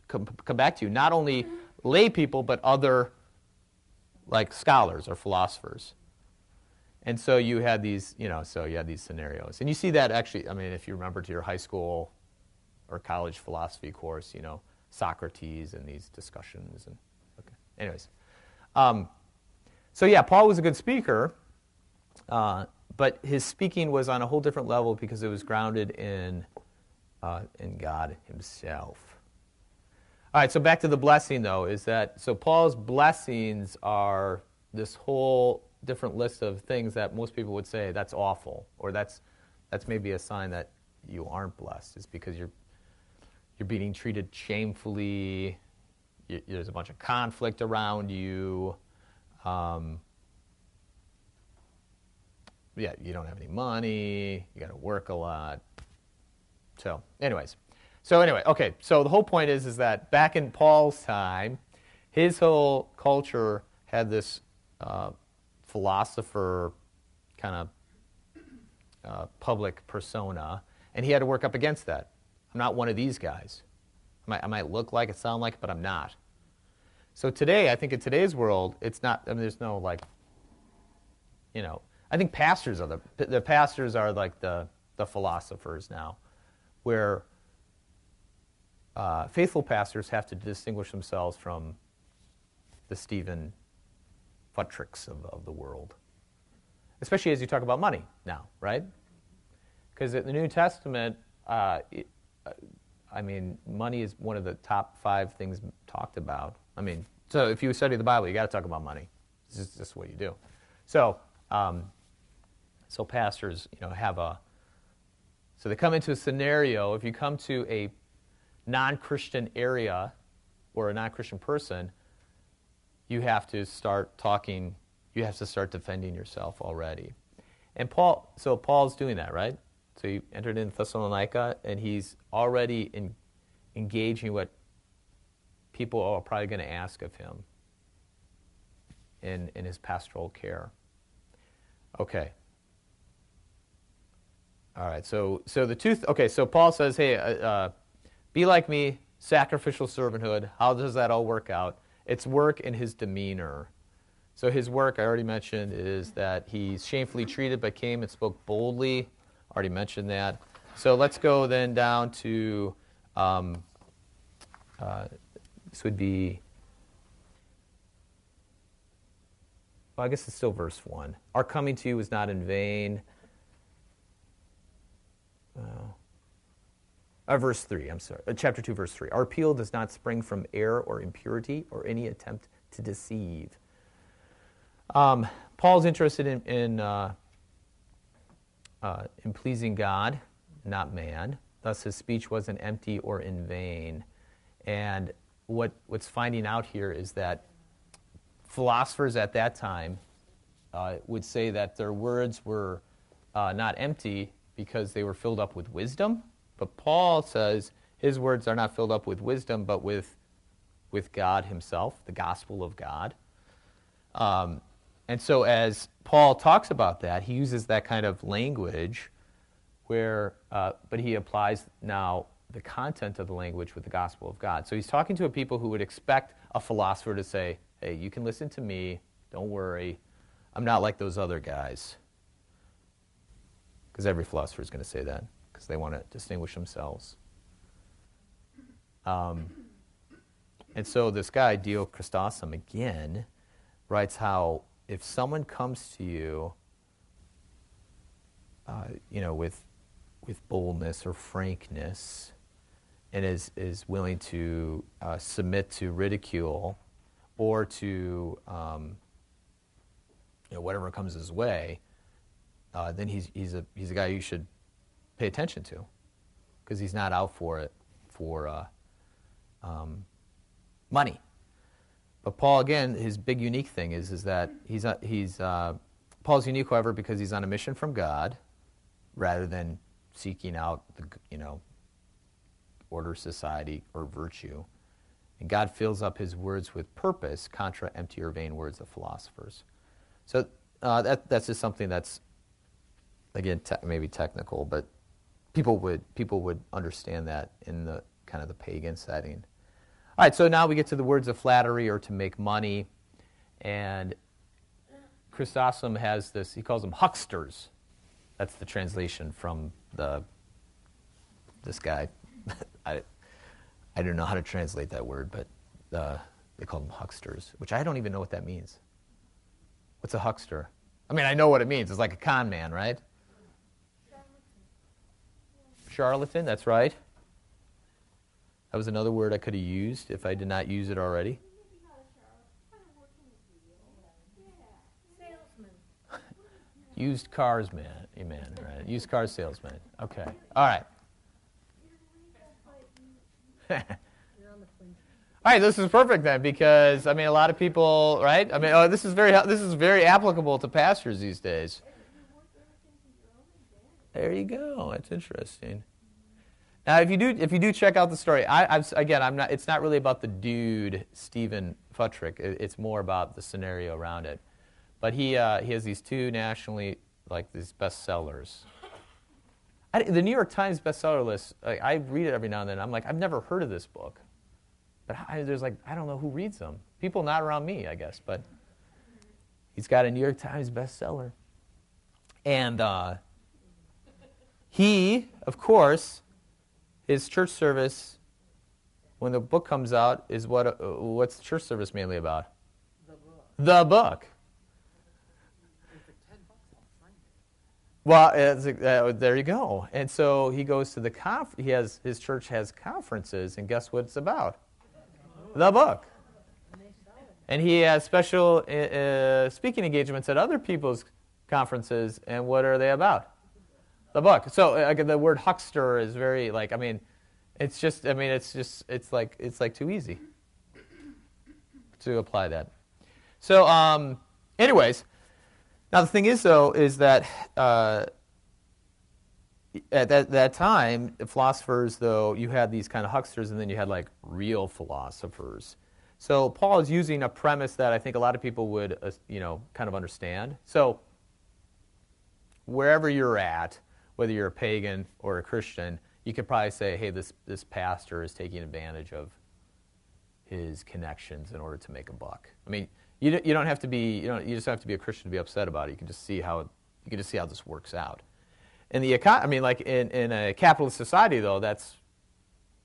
[0.07, 0.89] come, come back to you.
[0.89, 1.45] Not only
[1.83, 3.13] lay people, but other
[4.27, 5.93] like scholars or philosophers.
[7.03, 9.57] And so you had these, you know, so you had these scenarios.
[9.59, 12.11] And you see that actually, I mean, if you remember to your high school
[12.87, 16.87] or college philosophy course, you know, Socrates and these discussions.
[16.87, 16.97] And.
[17.77, 18.09] Anyways.
[18.75, 19.07] Um,
[19.93, 21.33] so yeah, Paul was a good speaker,
[22.29, 22.65] uh,
[22.97, 26.45] but his speaking was on a whole different level because it was grounded in
[27.23, 29.17] uh, in God Himself.
[30.33, 34.95] All right, so back to the blessing, though, is that so Paul's blessings are this
[34.95, 39.21] whole different list of things that most people would say that's awful, or that's
[39.71, 40.71] that's maybe a sign that
[41.07, 41.95] you aren't blessed.
[41.95, 42.51] Is because you're
[43.57, 45.57] you're being treated shamefully.
[46.27, 48.75] You, there's a bunch of conflict around you.
[49.43, 49.99] Um,
[52.75, 54.45] yeah, you don't have any money.
[54.53, 55.61] You got to work a lot.
[56.77, 57.55] So, anyways.
[58.03, 58.75] So anyway, okay.
[58.79, 61.57] So the whole point is is that back in Paul's time,
[62.11, 64.41] his whole culture had this
[64.81, 65.11] uh,
[65.65, 66.73] philosopher
[67.37, 67.69] kind of
[69.03, 70.61] uh, public persona,
[70.93, 72.11] and he had to work up against that.
[72.53, 73.63] I'm not one of these guys.
[74.27, 76.15] I might, I might look like it, sound like it, but I'm not.
[77.13, 79.23] So today, I think in today's world, it's not.
[79.27, 80.01] I mean, there's no like.
[81.53, 86.17] You know, I think pastors are the the pastors are like the the philosophers now
[86.83, 87.23] where
[88.95, 91.75] uh, faithful pastors have to distinguish themselves from
[92.87, 93.51] the Stephen
[94.55, 95.95] Furticks of, of the world.
[97.01, 98.83] Especially as you talk about money now, right?
[99.93, 102.07] Because in the New Testament, uh, it,
[102.45, 102.51] uh,
[103.15, 106.57] I mean, money is one of the top five things talked about.
[106.77, 109.09] I mean, so if you study the Bible, you got to talk about money.
[109.49, 110.35] This is just what you do.
[110.85, 111.17] So,
[111.49, 111.83] um,
[112.89, 114.39] so pastors, you know, have a
[115.57, 116.93] so they come into a scenario.
[116.93, 117.89] If you come to a
[118.67, 120.13] non Christian area
[120.73, 121.91] or a non Christian person,
[123.07, 124.75] you have to start talking,
[125.13, 127.13] you have to start defending yourself already.
[127.75, 129.57] And Paul, so Paul's doing that, right?
[130.01, 133.15] So he entered in Thessalonica, and he's already in,
[133.75, 134.49] engaging what
[135.71, 137.43] people are probably going to ask of him
[139.21, 140.71] in, in his pastoral care.
[141.99, 142.31] Okay.
[144.77, 145.05] All right.
[145.05, 145.95] So, so the two.
[145.95, 146.27] Th- okay.
[146.27, 147.69] So Paul says, "Hey, uh, uh,
[148.33, 151.79] be like me, sacrificial servanthood." How does that all work out?
[152.05, 153.69] It's work in his demeanor.
[154.35, 158.45] So his work, I already mentioned, is that he's shamefully treated, but came and spoke
[158.45, 159.07] boldly.
[159.55, 160.41] Already mentioned that.
[160.75, 162.75] So let's go then down to.
[163.15, 163.63] Um,
[164.79, 165.05] uh,
[165.69, 166.41] this would be.
[169.95, 171.15] Well, I guess it's still verse 1.
[171.33, 173.01] Our coming to you was not in vain.
[175.57, 175.61] Uh,
[177.29, 178.21] uh, verse 3, I'm sorry.
[178.27, 179.09] Uh, chapter 2, verse 3.
[179.11, 183.51] Our appeal does not spring from error or impurity or any attempt to deceive.
[184.93, 187.13] Um, Paul's interested in, in, uh,
[188.85, 190.19] uh, in pleasing God,
[190.63, 191.39] not man.
[191.63, 194.03] Thus, his speech wasn't empty or in vain.
[194.67, 195.11] And
[195.47, 197.45] what, what's finding out here is that
[198.47, 199.97] philosophers at that time
[200.71, 202.83] uh, would say that their words were
[203.33, 206.21] uh, not empty because they were filled up with wisdom.
[206.57, 210.15] But Paul says his words are not filled up with wisdom, but with,
[210.91, 213.15] with God himself, the gospel of God.
[214.13, 214.61] Um,
[215.07, 219.11] and so, as Paul talks about that, he uses that kind of language
[219.87, 224.39] where, uh, but he applies now the content of the language with the gospel of
[224.39, 224.67] God.
[224.67, 228.09] So he's talking to a people who would expect a philosopher to say, hey, you
[228.09, 228.99] can listen to me,
[229.31, 229.99] don't worry,
[230.55, 231.97] I'm not like those other guys.
[233.91, 237.17] Because every philosopher is going to say that, because they want to distinguish themselves.
[239.05, 239.47] Um,
[240.75, 243.25] and so this guy, Dio Chrysostom, again,
[243.87, 246.53] writes how if someone comes to you,
[248.67, 249.63] uh, you know, with,
[250.25, 252.31] with boldness or frankness,
[253.13, 256.77] and is, is willing to uh, submit to ridicule
[257.37, 258.97] or to um,
[260.49, 261.79] you know, whatever comes his way,
[262.73, 264.45] uh, then he's, he's, a, he's a guy you should
[265.17, 265.85] pay attention to
[266.63, 267.71] because he's not out for it
[268.09, 268.65] for uh,
[269.63, 270.05] um,
[270.91, 271.19] money.
[272.25, 275.75] But Paul, again, his big unique thing is, is that he's, he's uh,
[276.23, 278.35] Paul's unique, however, because he's on a mission from God
[279.15, 279.77] rather than
[280.11, 281.61] seeking out the, you know,
[282.89, 284.65] order, society, or virtue.
[285.39, 289.63] And God fills up his words with purpose, contra empty or vain words of philosophers.
[290.25, 290.47] So
[290.81, 292.21] uh, that, that's just something that's,
[293.35, 294.87] again, te- maybe technical, but
[295.53, 299.43] people would, people would understand that in the kind of the pagan setting.
[300.17, 302.87] All right, so now we get to the words of flattery or to make money.
[303.61, 304.15] And
[305.31, 307.67] Chrysostom has this, he calls them hucksters.
[308.37, 310.23] That's the translation from the
[311.65, 312.07] this guy,
[312.85, 313.01] I,
[313.95, 315.47] I don't know how to translate that word, but
[315.97, 316.17] uh,
[316.57, 318.79] they call them hucksters, which I don't even know what that means.
[319.99, 320.69] What's a huckster?
[321.09, 321.89] I mean, I know what it means.
[321.89, 322.99] It's like a con man, right?
[325.89, 326.95] Charlatan, Charlatan that's right.
[328.75, 331.39] That was another word I could have used if I did not use it already.
[336.95, 338.85] Used cars man, amen, right?
[338.85, 339.79] Used car salesman.
[340.03, 340.25] Okay.
[340.57, 340.83] All right.
[343.69, 343.77] All
[345.45, 348.53] right, this is perfect then because I mean a lot of people, right?
[348.53, 351.81] I mean, oh, this is very this is very applicable to pastors these days.
[354.11, 354.89] There you go.
[354.91, 355.85] That's interesting.
[356.87, 359.35] Now, if you do if you do check out the story, I, I've, again, I'm
[359.35, 359.51] not.
[359.51, 362.39] It's not really about the dude Stephen Furtick.
[362.39, 364.39] it's more about the scenario around it.
[365.01, 366.97] But he uh, he has these two nationally
[367.29, 368.65] like these bestsellers
[369.95, 372.79] I, the New York Times bestseller list, I, I, read it every now and then.
[372.79, 374.19] I'm like, I've never heard of this book.
[375.07, 376.79] But I, there's like, I don't know who reads them.
[376.99, 378.19] People not around me, I guess.
[378.23, 378.43] But
[379.73, 381.31] he's got a New York Times bestseller.
[382.43, 383.15] And uh,
[384.69, 386.21] he, of course,
[387.07, 388.17] his church service,
[389.19, 392.47] when the book comes out, is what, uh, what's the church service mainly about?
[393.07, 393.45] The book.
[393.57, 394.27] The book.
[398.05, 399.87] Well, uh, there you go.
[399.91, 401.55] And so he goes to the conf.
[401.57, 404.57] He has his church has conferences, and guess what it's about?
[405.55, 406.05] The book.
[407.47, 411.05] And he has special uh, uh, speaking engagements at other people's
[411.47, 413.31] conferences, and what are they about?
[414.15, 414.45] The book.
[414.49, 417.01] So uh, the word huckster is very like I mean,
[417.59, 420.19] it's just I mean it's just it's like it's like too easy
[421.99, 422.71] to apply that.
[423.41, 424.17] So um,
[424.57, 425.03] anyways.
[425.91, 427.25] Now, the thing is, though, is that
[427.57, 428.05] uh,
[429.91, 433.75] at that, that time, philosophers, though, you had these kind of hucksters, and then you
[433.75, 435.75] had like real philosophers.
[436.19, 439.11] So Paul is using a premise that I think a lot of people would, uh,
[439.27, 440.55] you know, kind of understand.
[440.65, 440.99] So
[442.65, 443.79] wherever you're at,
[444.15, 448.23] whether you're a pagan or a Christian, you could probably say, hey, this, this pastor
[448.23, 449.31] is taking advantage of
[450.45, 452.49] his connections in order to make a buck.
[452.65, 452.87] I mean,
[453.19, 455.25] you, you don't have to be, you, don't, you just have to be a Christian
[455.25, 455.91] to be upset about it.
[455.91, 458.21] You can just see how, you can just see how this works out.
[458.91, 461.95] In the econ- I mean, like in, in a capitalist society, though, that's,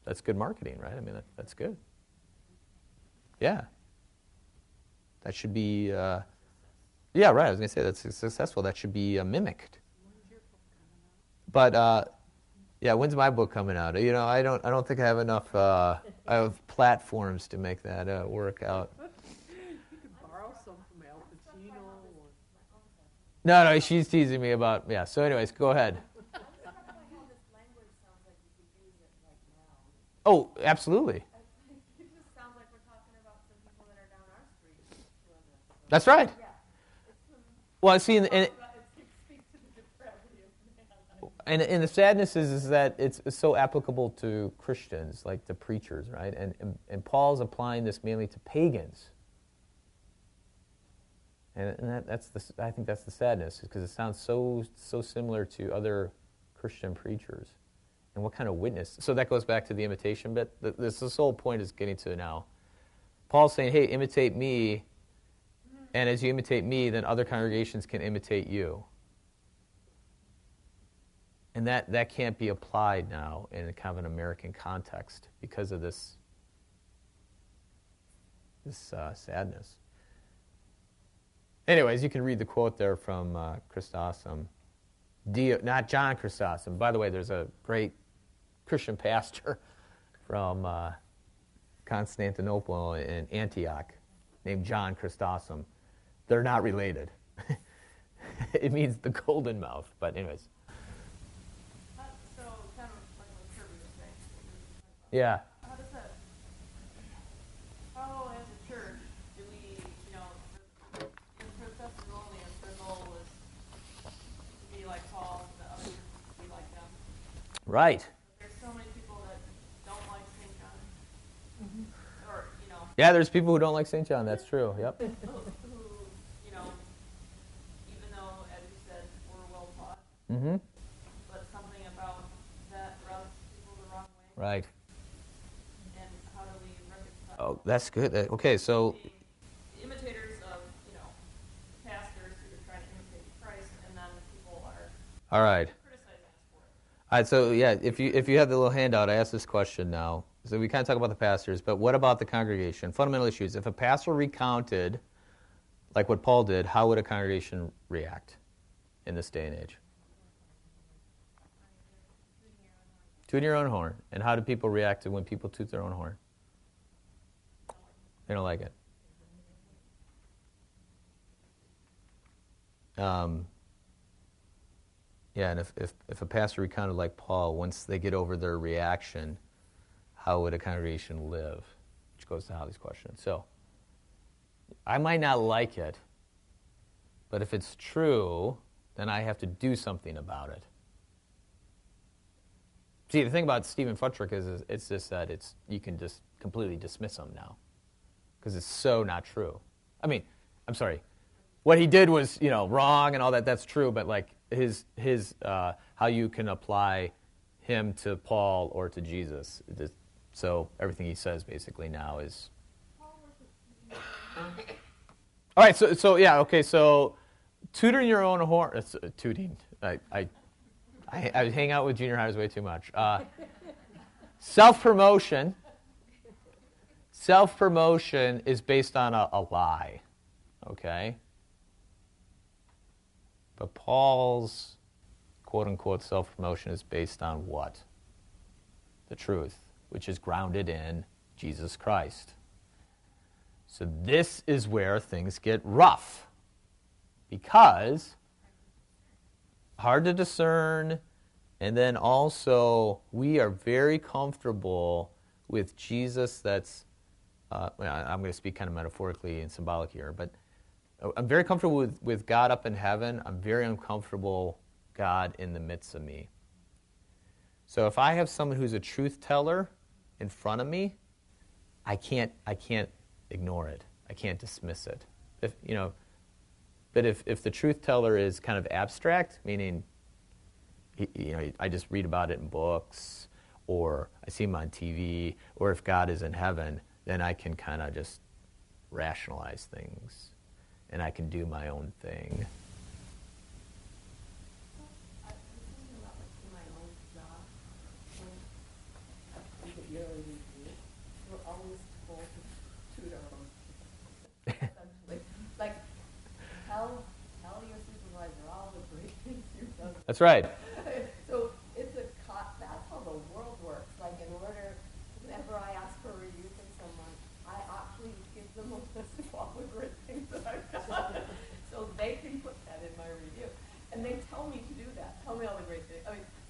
[0.05, 0.95] that's good marketing, right?
[0.97, 1.77] I mean, that, that's good.
[3.41, 3.63] Yeah.
[5.23, 6.21] That should be, uh,
[7.13, 7.47] yeah, right.
[7.47, 8.63] I was going to say that's successful.
[8.63, 9.80] That should be uh, mimicked.
[11.53, 12.05] But uh,
[12.81, 14.01] yeah, when's my book coming out?
[14.01, 17.59] You know, I don't, I don't think I have enough uh, I have platforms to
[17.59, 18.93] make that uh, work out.
[19.91, 21.73] You could borrow some from Al Pacino.
[21.73, 21.77] Or...
[23.45, 25.05] No, no, she's teasing me about yeah.
[25.05, 25.99] So, anyways, go ahead.
[30.27, 31.25] Oh, absolutely.
[35.89, 36.29] That's right.
[37.81, 38.51] Well, see, and, and,
[41.51, 45.55] and, and the sadness is, is that it's, it's so applicable to Christians, like the
[45.55, 46.35] preachers, right?
[46.35, 49.11] And, and, and Paul's applying this mainly to pagans.
[51.57, 55.03] And, and that, that's the, I think that's the sadness, because it sounds so, so
[55.03, 56.13] similar to other
[56.59, 57.49] Christian preachers.
[58.15, 58.97] And what kind of witness?
[59.01, 60.53] So that goes back to the imitation bit.
[60.79, 62.47] This, this whole point is getting to now.
[63.29, 64.85] Paul's saying, hey, imitate me
[65.95, 68.85] and as you imitate me, then other congregations can imitate you.
[71.55, 75.73] And that, that can't be applied now in a kind of an American context because
[75.73, 76.17] of this,
[78.65, 79.77] this uh, sadness.
[81.67, 84.49] Anyways, you can read the quote there from uh, Chrysostom.
[85.33, 86.77] Dio, not John Chrysostom.
[86.77, 87.93] By the way, there's a great
[88.67, 89.59] Christian pastor
[90.27, 90.93] from uh,
[91.85, 93.93] Constantinople in Antioch
[94.45, 95.67] named John Chrysostom.
[96.29, 97.11] They're not related.
[98.55, 99.93] it means the golden mouth.
[100.01, 100.49] But anyways.
[101.99, 102.03] Uh,
[102.37, 102.43] so
[102.77, 104.15] kind of like what Kirby was saying.
[104.23, 104.29] Yeah.
[104.29, 104.29] How does that?
[104.29, 104.29] How as a church do we, you know, in Thessalonians, their goal is to be
[104.29, 105.00] like Paul, the others to be like
[116.75, 116.83] them.
[117.67, 118.07] Right.
[118.39, 119.39] There's so many people that
[119.87, 120.53] don't like St.
[120.59, 120.77] John.
[121.63, 122.29] Mm-hmm.
[122.29, 124.07] Or, you know, Yeah, there's people who don't like St.
[124.07, 124.27] John.
[124.27, 124.75] That's true.
[124.79, 125.01] Yep.
[125.01, 125.79] who, who,
[126.45, 126.67] you know,
[127.89, 129.99] even though, as you said, we're well taught,
[130.33, 130.57] Mm-hmm.
[131.31, 132.25] but something about
[132.73, 134.07] that rubs people the wrong
[134.37, 134.43] way.
[134.43, 134.65] Right.
[135.97, 137.30] And how do we reconcile?
[137.41, 138.15] Oh, that's good.
[138.15, 138.95] Okay, so
[139.83, 141.01] imitators of, you know,
[141.87, 144.91] pastors who are trying to imitate Christ, and then people are
[145.33, 145.71] all right.
[145.83, 147.11] criticizing us for it.
[147.11, 149.47] All right, so yeah, if you if you have the little handout, I asked this
[149.47, 150.25] question now.
[150.45, 152.93] So we kind of talk about the pastors, but what about the congregation?
[152.93, 153.57] Fundamental issues.
[153.57, 155.01] If a pastor recounted,
[155.95, 158.37] like what Paul did, how would a congregation react
[159.07, 159.79] in this day and age?
[163.29, 163.95] Tooting your own horn.
[164.13, 166.19] And how do people react to when people toot their own horn?
[168.31, 168.73] They don't like it.
[172.97, 173.45] Um,
[175.35, 178.57] yeah, and if, if, if a pastor recounted like Paul, once they get over their
[178.57, 179.37] reaction,
[180.15, 181.65] how would a congregation live?
[182.15, 183.17] Which goes to Holly's question.
[183.17, 183.47] So,
[184.87, 185.99] I might not like it,
[187.31, 188.59] but if it's true,
[188.95, 190.63] then I have to do something about it.
[193.09, 196.21] See, the thing about Stephen Furtick is, is it's just that it's you can just
[196.39, 197.57] completely dismiss him now
[198.41, 199.61] because it's so not true.
[200.03, 200.23] I mean,
[200.67, 201.03] I'm sorry.
[201.63, 203.45] What he did was, you know, wrong and all that.
[203.45, 207.13] That's true, but like his his uh, how you can apply
[207.61, 209.63] him to Paul or to Jesus.
[210.33, 212.51] So everything he says basically now is.
[215.57, 215.77] All right.
[215.77, 216.39] So so yeah.
[216.41, 216.63] Okay.
[216.63, 217.17] So
[217.73, 218.77] tutoring your own horn.
[218.77, 219.57] It's, uh, tooting.
[219.83, 220.29] I, I
[221.13, 222.91] I, I hang out with junior highs way too much.
[222.95, 223.21] Uh,
[224.39, 225.55] Self promotion.
[227.21, 230.01] Self promotion is based on a, a lie.
[230.67, 231.19] Okay?
[233.57, 234.77] But Paul's
[235.45, 237.81] quote unquote self promotion is based on what?
[239.11, 239.59] The truth,
[239.91, 241.05] which is grounded in
[241.37, 242.33] Jesus Christ.
[243.67, 246.27] So this is where things get rough.
[247.29, 248.17] Because
[249.79, 251.01] hard to discern,
[251.61, 255.11] and then also we are very comfortable
[255.49, 256.87] with Jesus that's,
[257.51, 260.31] uh, I'm going to speak kind of metaphorically and symbolic here, but
[261.17, 263.23] I'm very comfortable with, with God up in heaven.
[263.25, 264.59] I'm very uncomfortable
[264.95, 266.29] God in the midst of me.
[267.67, 269.71] So if I have someone who's a truth teller
[270.19, 270.97] in front of me,
[271.87, 272.89] I can't I can't
[273.31, 273.85] ignore it.
[274.09, 275.07] I can't dismiss it.
[275.41, 275.93] If you know,
[276.93, 279.83] but if, if the truth teller is kind of abstract, meaning
[281.15, 283.29] you know I just read about it in books
[283.67, 286.81] or I see him on TV, or if God is in heaven,
[287.11, 288.21] then I can kind of just
[288.93, 290.31] rationalize things
[290.91, 292.47] and I can do my own thing.
[305.59, 305.77] That's
[306.69, 307.03] tell,
[307.43, 309.95] tell your supervisor all the great things you've done.
[310.07, 310.47] That's right.
[311.29, 312.03] so it's a
[312.59, 313.91] that's how the world works.
[314.01, 314.75] Like in order,
[315.31, 317.15] whenever I ask for a review from someone,
[317.47, 321.23] I actually give them a list of all the great things that I've done,
[321.71, 323.47] so they can put that in my review.
[323.93, 325.23] And they tell me to do that.
[325.23, 326.03] Tell me all the great things.
[326.07, 326.27] I mean,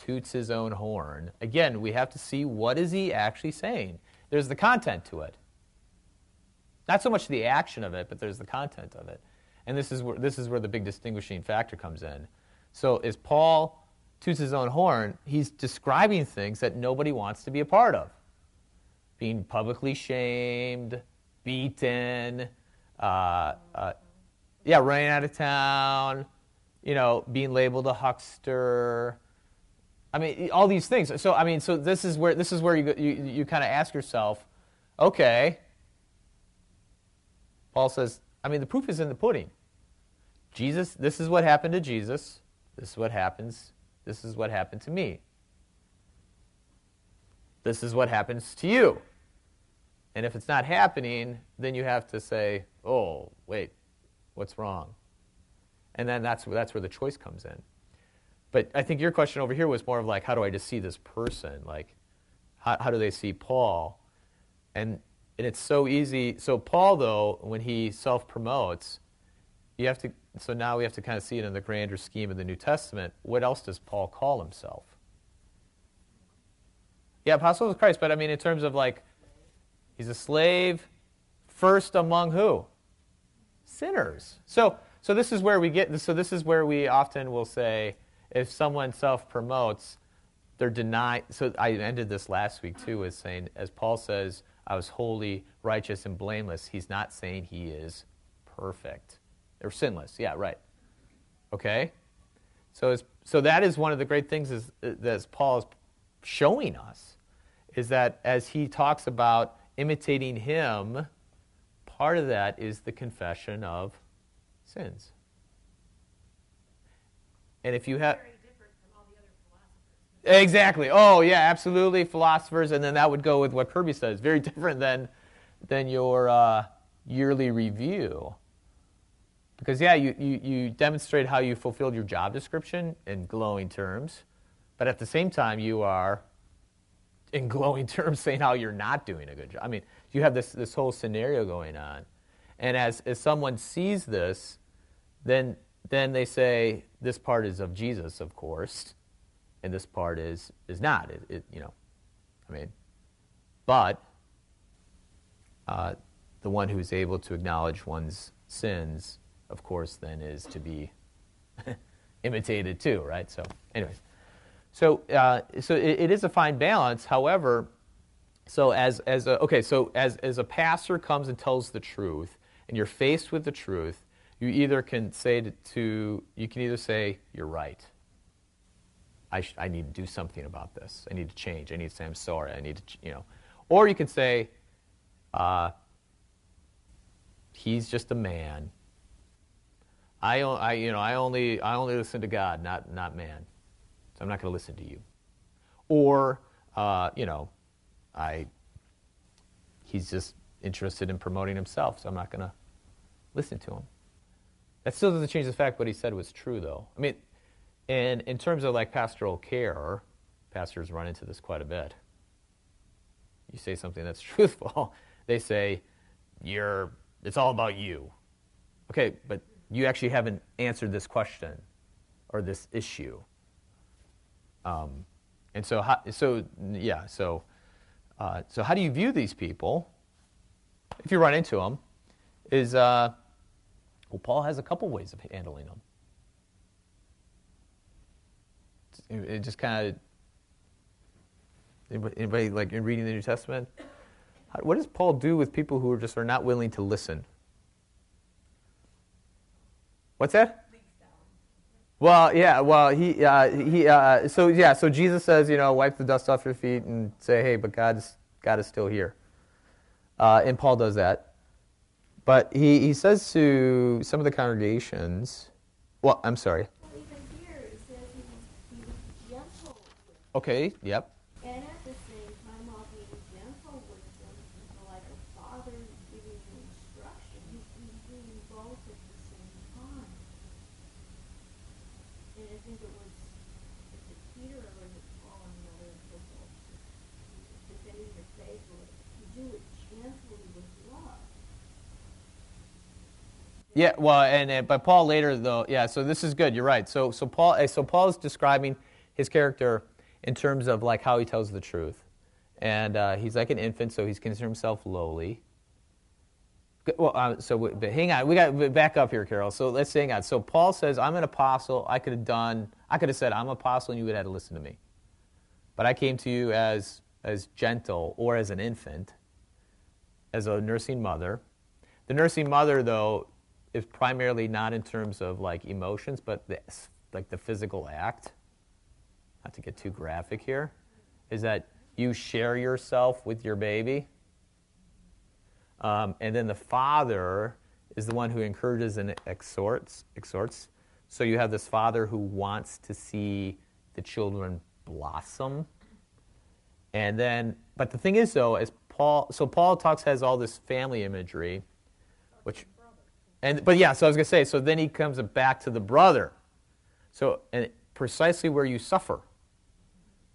[0.00, 3.98] toots his own horn, again, we have to see what is he actually saying.
[4.30, 5.36] There's the content to it.
[6.88, 9.20] Not so much the action of it, but there's the content of it.
[9.66, 12.26] And this is where this is where the big distinguishing factor comes in.
[12.72, 13.86] So as Paul
[14.20, 18.10] toots his own horn, he's describing things that nobody wants to be a part of.
[19.18, 21.00] Being publicly shamed,
[21.44, 22.48] beaten,
[22.98, 23.92] uh, uh,
[24.64, 26.26] yeah, running out of town,
[26.82, 29.18] you know, being labeled a huckster.
[30.12, 31.20] I mean, all these things.
[31.20, 33.68] So, I mean, so this is where this is where you you, you kind of
[33.68, 34.44] ask yourself,
[34.98, 35.58] okay.
[37.72, 39.50] Paul says, I mean, the proof is in the pudding.
[40.52, 42.40] Jesus, this is what happened to Jesus.
[42.76, 43.72] This is what happens.
[44.04, 45.20] This is what happened to me.
[47.62, 49.00] This is what happens to you.
[50.14, 53.70] And if it's not happening, then you have to say, oh, wait,
[54.34, 54.94] what's wrong?
[55.94, 57.62] And then that's, that's where the choice comes in.
[58.52, 60.66] But I think your question over here was more of like, how do I just
[60.66, 61.62] see this person?
[61.64, 61.94] Like,
[62.58, 64.00] how, how do they see Paul?
[64.74, 64.98] And,
[65.38, 66.36] and it's so easy.
[66.38, 69.00] So, Paul, though, when he self promotes,
[69.78, 71.96] you have to, so now we have to kind of see it in the grander
[71.96, 73.12] scheme of the New Testament.
[73.22, 74.84] What else does Paul call himself?
[77.24, 79.02] Yeah, apostle of Christ, but I mean, in terms of like,
[80.00, 80.88] He's a slave
[81.46, 82.64] first among who?
[83.66, 84.36] Sinners.
[84.46, 86.00] So, so this is where we get.
[86.00, 87.96] So this is where we often will say,
[88.30, 89.98] if someone self-promotes,
[90.58, 91.24] they're denied.
[91.30, 95.44] So I ended this last week too, with saying, as Paul says, I was holy,
[95.62, 96.68] righteous, and blameless.
[96.68, 98.04] He's not saying he is
[98.56, 99.18] perfect
[99.62, 100.16] or sinless.
[100.18, 100.58] Yeah, right.
[101.52, 101.92] Okay.
[102.72, 105.64] So, so that is one of the great things is, that Paul is
[106.22, 107.16] showing us,
[107.74, 111.06] is that as he talks about imitating him,
[111.86, 113.98] part of that is the confession of
[114.64, 115.12] sins.
[117.64, 118.18] And if you have.
[120.24, 120.90] Exactly.
[120.90, 122.04] Oh, yeah, absolutely.
[122.04, 124.20] Philosophers, and then that would go with what Kirby says.
[124.20, 125.08] Very different than,
[125.68, 126.64] than your uh,
[127.06, 128.34] yearly review.
[129.56, 134.24] Because, yeah, you, you, you demonstrate how you fulfilled your job description in glowing terms,
[134.78, 136.22] but at the same time, you are
[137.32, 139.60] in glowing terms saying how you're not doing a good job.
[139.62, 139.82] I mean,
[140.12, 142.04] you have this, this whole scenario going on.
[142.58, 144.58] And as, as someone sees this,
[145.24, 145.56] then,
[145.90, 148.94] then they say, this part is of Jesus, of course,
[149.62, 151.10] and this part is, is not.
[151.10, 151.72] It, it you know,
[152.48, 152.72] I mean,
[153.66, 154.02] but
[155.68, 155.94] uh,
[156.42, 159.18] the one who's able to acknowledge one's sins,
[159.50, 160.92] of course, then is to be
[162.22, 163.30] imitated too, right?
[163.30, 163.42] So,
[163.74, 164.00] anyways.
[164.72, 167.04] So, uh, so it, it is a fine balance.
[167.04, 167.68] However,
[168.46, 172.36] so as, as a, okay, so as, as a pastor comes and tells the truth,
[172.68, 174.04] and you're faced with the truth,
[174.40, 177.84] you either can say to, to you can either say you're right.
[179.30, 181.06] I, sh- I need to do something about this.
[181.10, 181.70] I need to change.
[181.72, 182.52] I need to say I'm sorry.
[182.52, 183.24] I need to, you know,
[183.68, 184.50] or you can say,
[185.34, 185.70] uh,
[187.52, 188.70] he's just a man.
[190.22, 193.46] I, I, you know, I only, I only listen to God, not, not man.
[194.14, 195.00] So I'm not going to listen to you.
[195.88, 196.40] Or,
[196.76, 197.50] uh, you know,
[198.14, 198.46] I,
[199.84, 202.52] he's just interested in promoting himself, so I'm not going to
[203.34, 203.82] listen to him.
[204.90, 206.88] That still doesn't change the fact what he said was true, though.
[206.98, 207.14] I mean,
[207.88, 210.02] And in terms of like pastoral care,
[210.50, 211.94] pastors run into this quite a bit.
[213.52, 214.92] You say something that's truthful,
[215.26, 215.82] they say,
[216.42, 216.90] You're,
[217.22, 218.10] it's all about you.
[218.90, 221.52] Okay, but you actually haven't answered this question
[222.30, 223.22] or this issue.
[224.64, 225.06] Um,
[225.54, 227.44] and so, how, so yeah, so,
[228.18, 229.88] uh, so how do you view these people?
[231.04, 231.78] If you run into them,
[232.50, 233.10] is uh,
[234.10, 235.80] well, Paul has a couple ways of handling them.
[239.08, 239.94] It just kind of
[241.90, 243.68] anybody, anybody, like in reading the New Testament.
[244.48, 247.24] How, what does Paul do with people who are just are not willing to listen?
[250.18, 250.66] What's that?
[251.98, 252.60] Well, yeah.
[252.60, 253.86] Well, he uh, he.
[253.86, 254.72] Uh, so yeah.
[254.72, 257.72] So Jesus says, you know, wipe the dust off your feet and say, hey, but
[257.72, 259.14] God's God is still here.
[260.18, 261.29] Uh, and Paul does that.
[262.30, 265.50] But he, he says to some of the congregations,
[266.00, 266.62] well, I'm sorry.
[266.62, 271.10] Okay, even here, it says he was, he was gentle with Okay, yep.
[271.42, 274.36] And at the same time, while being gentle with them,
[274.86, 275.74] like a father
[276.14, 280.06] giving instruction, he's, he's doing both at the same time.
[282.38, 285.90] And I think it was, is it Peter or was it Paul in the other
[285.98, 286.46] epistle?
[287.74, 288.86] Defending your faith, or
[289.18, 291.26] you do it gently with love.
[293.74, 295.86] Yeah, well, and, and but Paul later though, yeah.
[295.86, 296.54] So this is good.
[296.54, 296.88] You're right.
[296.88, 298.76] So so Paul eh, so Paul is describing
[299.14, 299.84] his character
[300.24, 302.04] in terms of like how he tells the truth,
[302.58, 305.42] and uh, he's like an infant, so he's considered himself lowly.
[306.98, 309.50] Well, uh, so we- but hang on, we got back up here, Carol.
[309.52, 310.22] So let's hang on.
[310.22, 311.86] So Paul says, "I'm an apostle.
[311.88, 312.72] I could have done.
[312.88, 314.62] I could have said I'm an apostle, and you would have had to listen to
[314.62, 314.78] me.
[315.76, 319.14] But I came to you as as gentle or as an infant,
[320.32, 321.40] as a nursing mother."
[322.08, 323.28] The nursing mother, though,
[323.72, 326.58] is primarily not in terms of like emotions, but the,
[327.12, 328.32] like the physical act.
[329.44, 330.72] Not to get too graphic here,
[331.30, 334.06] is that you share yourself with your baby,
[335.80, 337.56] um, and then the father
[337.96, 340.04] is the one who encourages and exhorts.
[340.16, 340.68] Exhorts.
[341.08, 343.58] So you have this father who wants to see
[343.94, 345.66] the children blossom,
[346.92, 350.58] and then, but the thing is, though, as Paul, so Paul talks has all this
[350.58, 351.62] family imagery,
[352.42, 352.66] which,
[353.42, 355.80] and but yeah, so I was gonna say, so then he comes back to the
[355.80, 356.32] brother,
[357.10, 359.20] so and precisely where you suffer.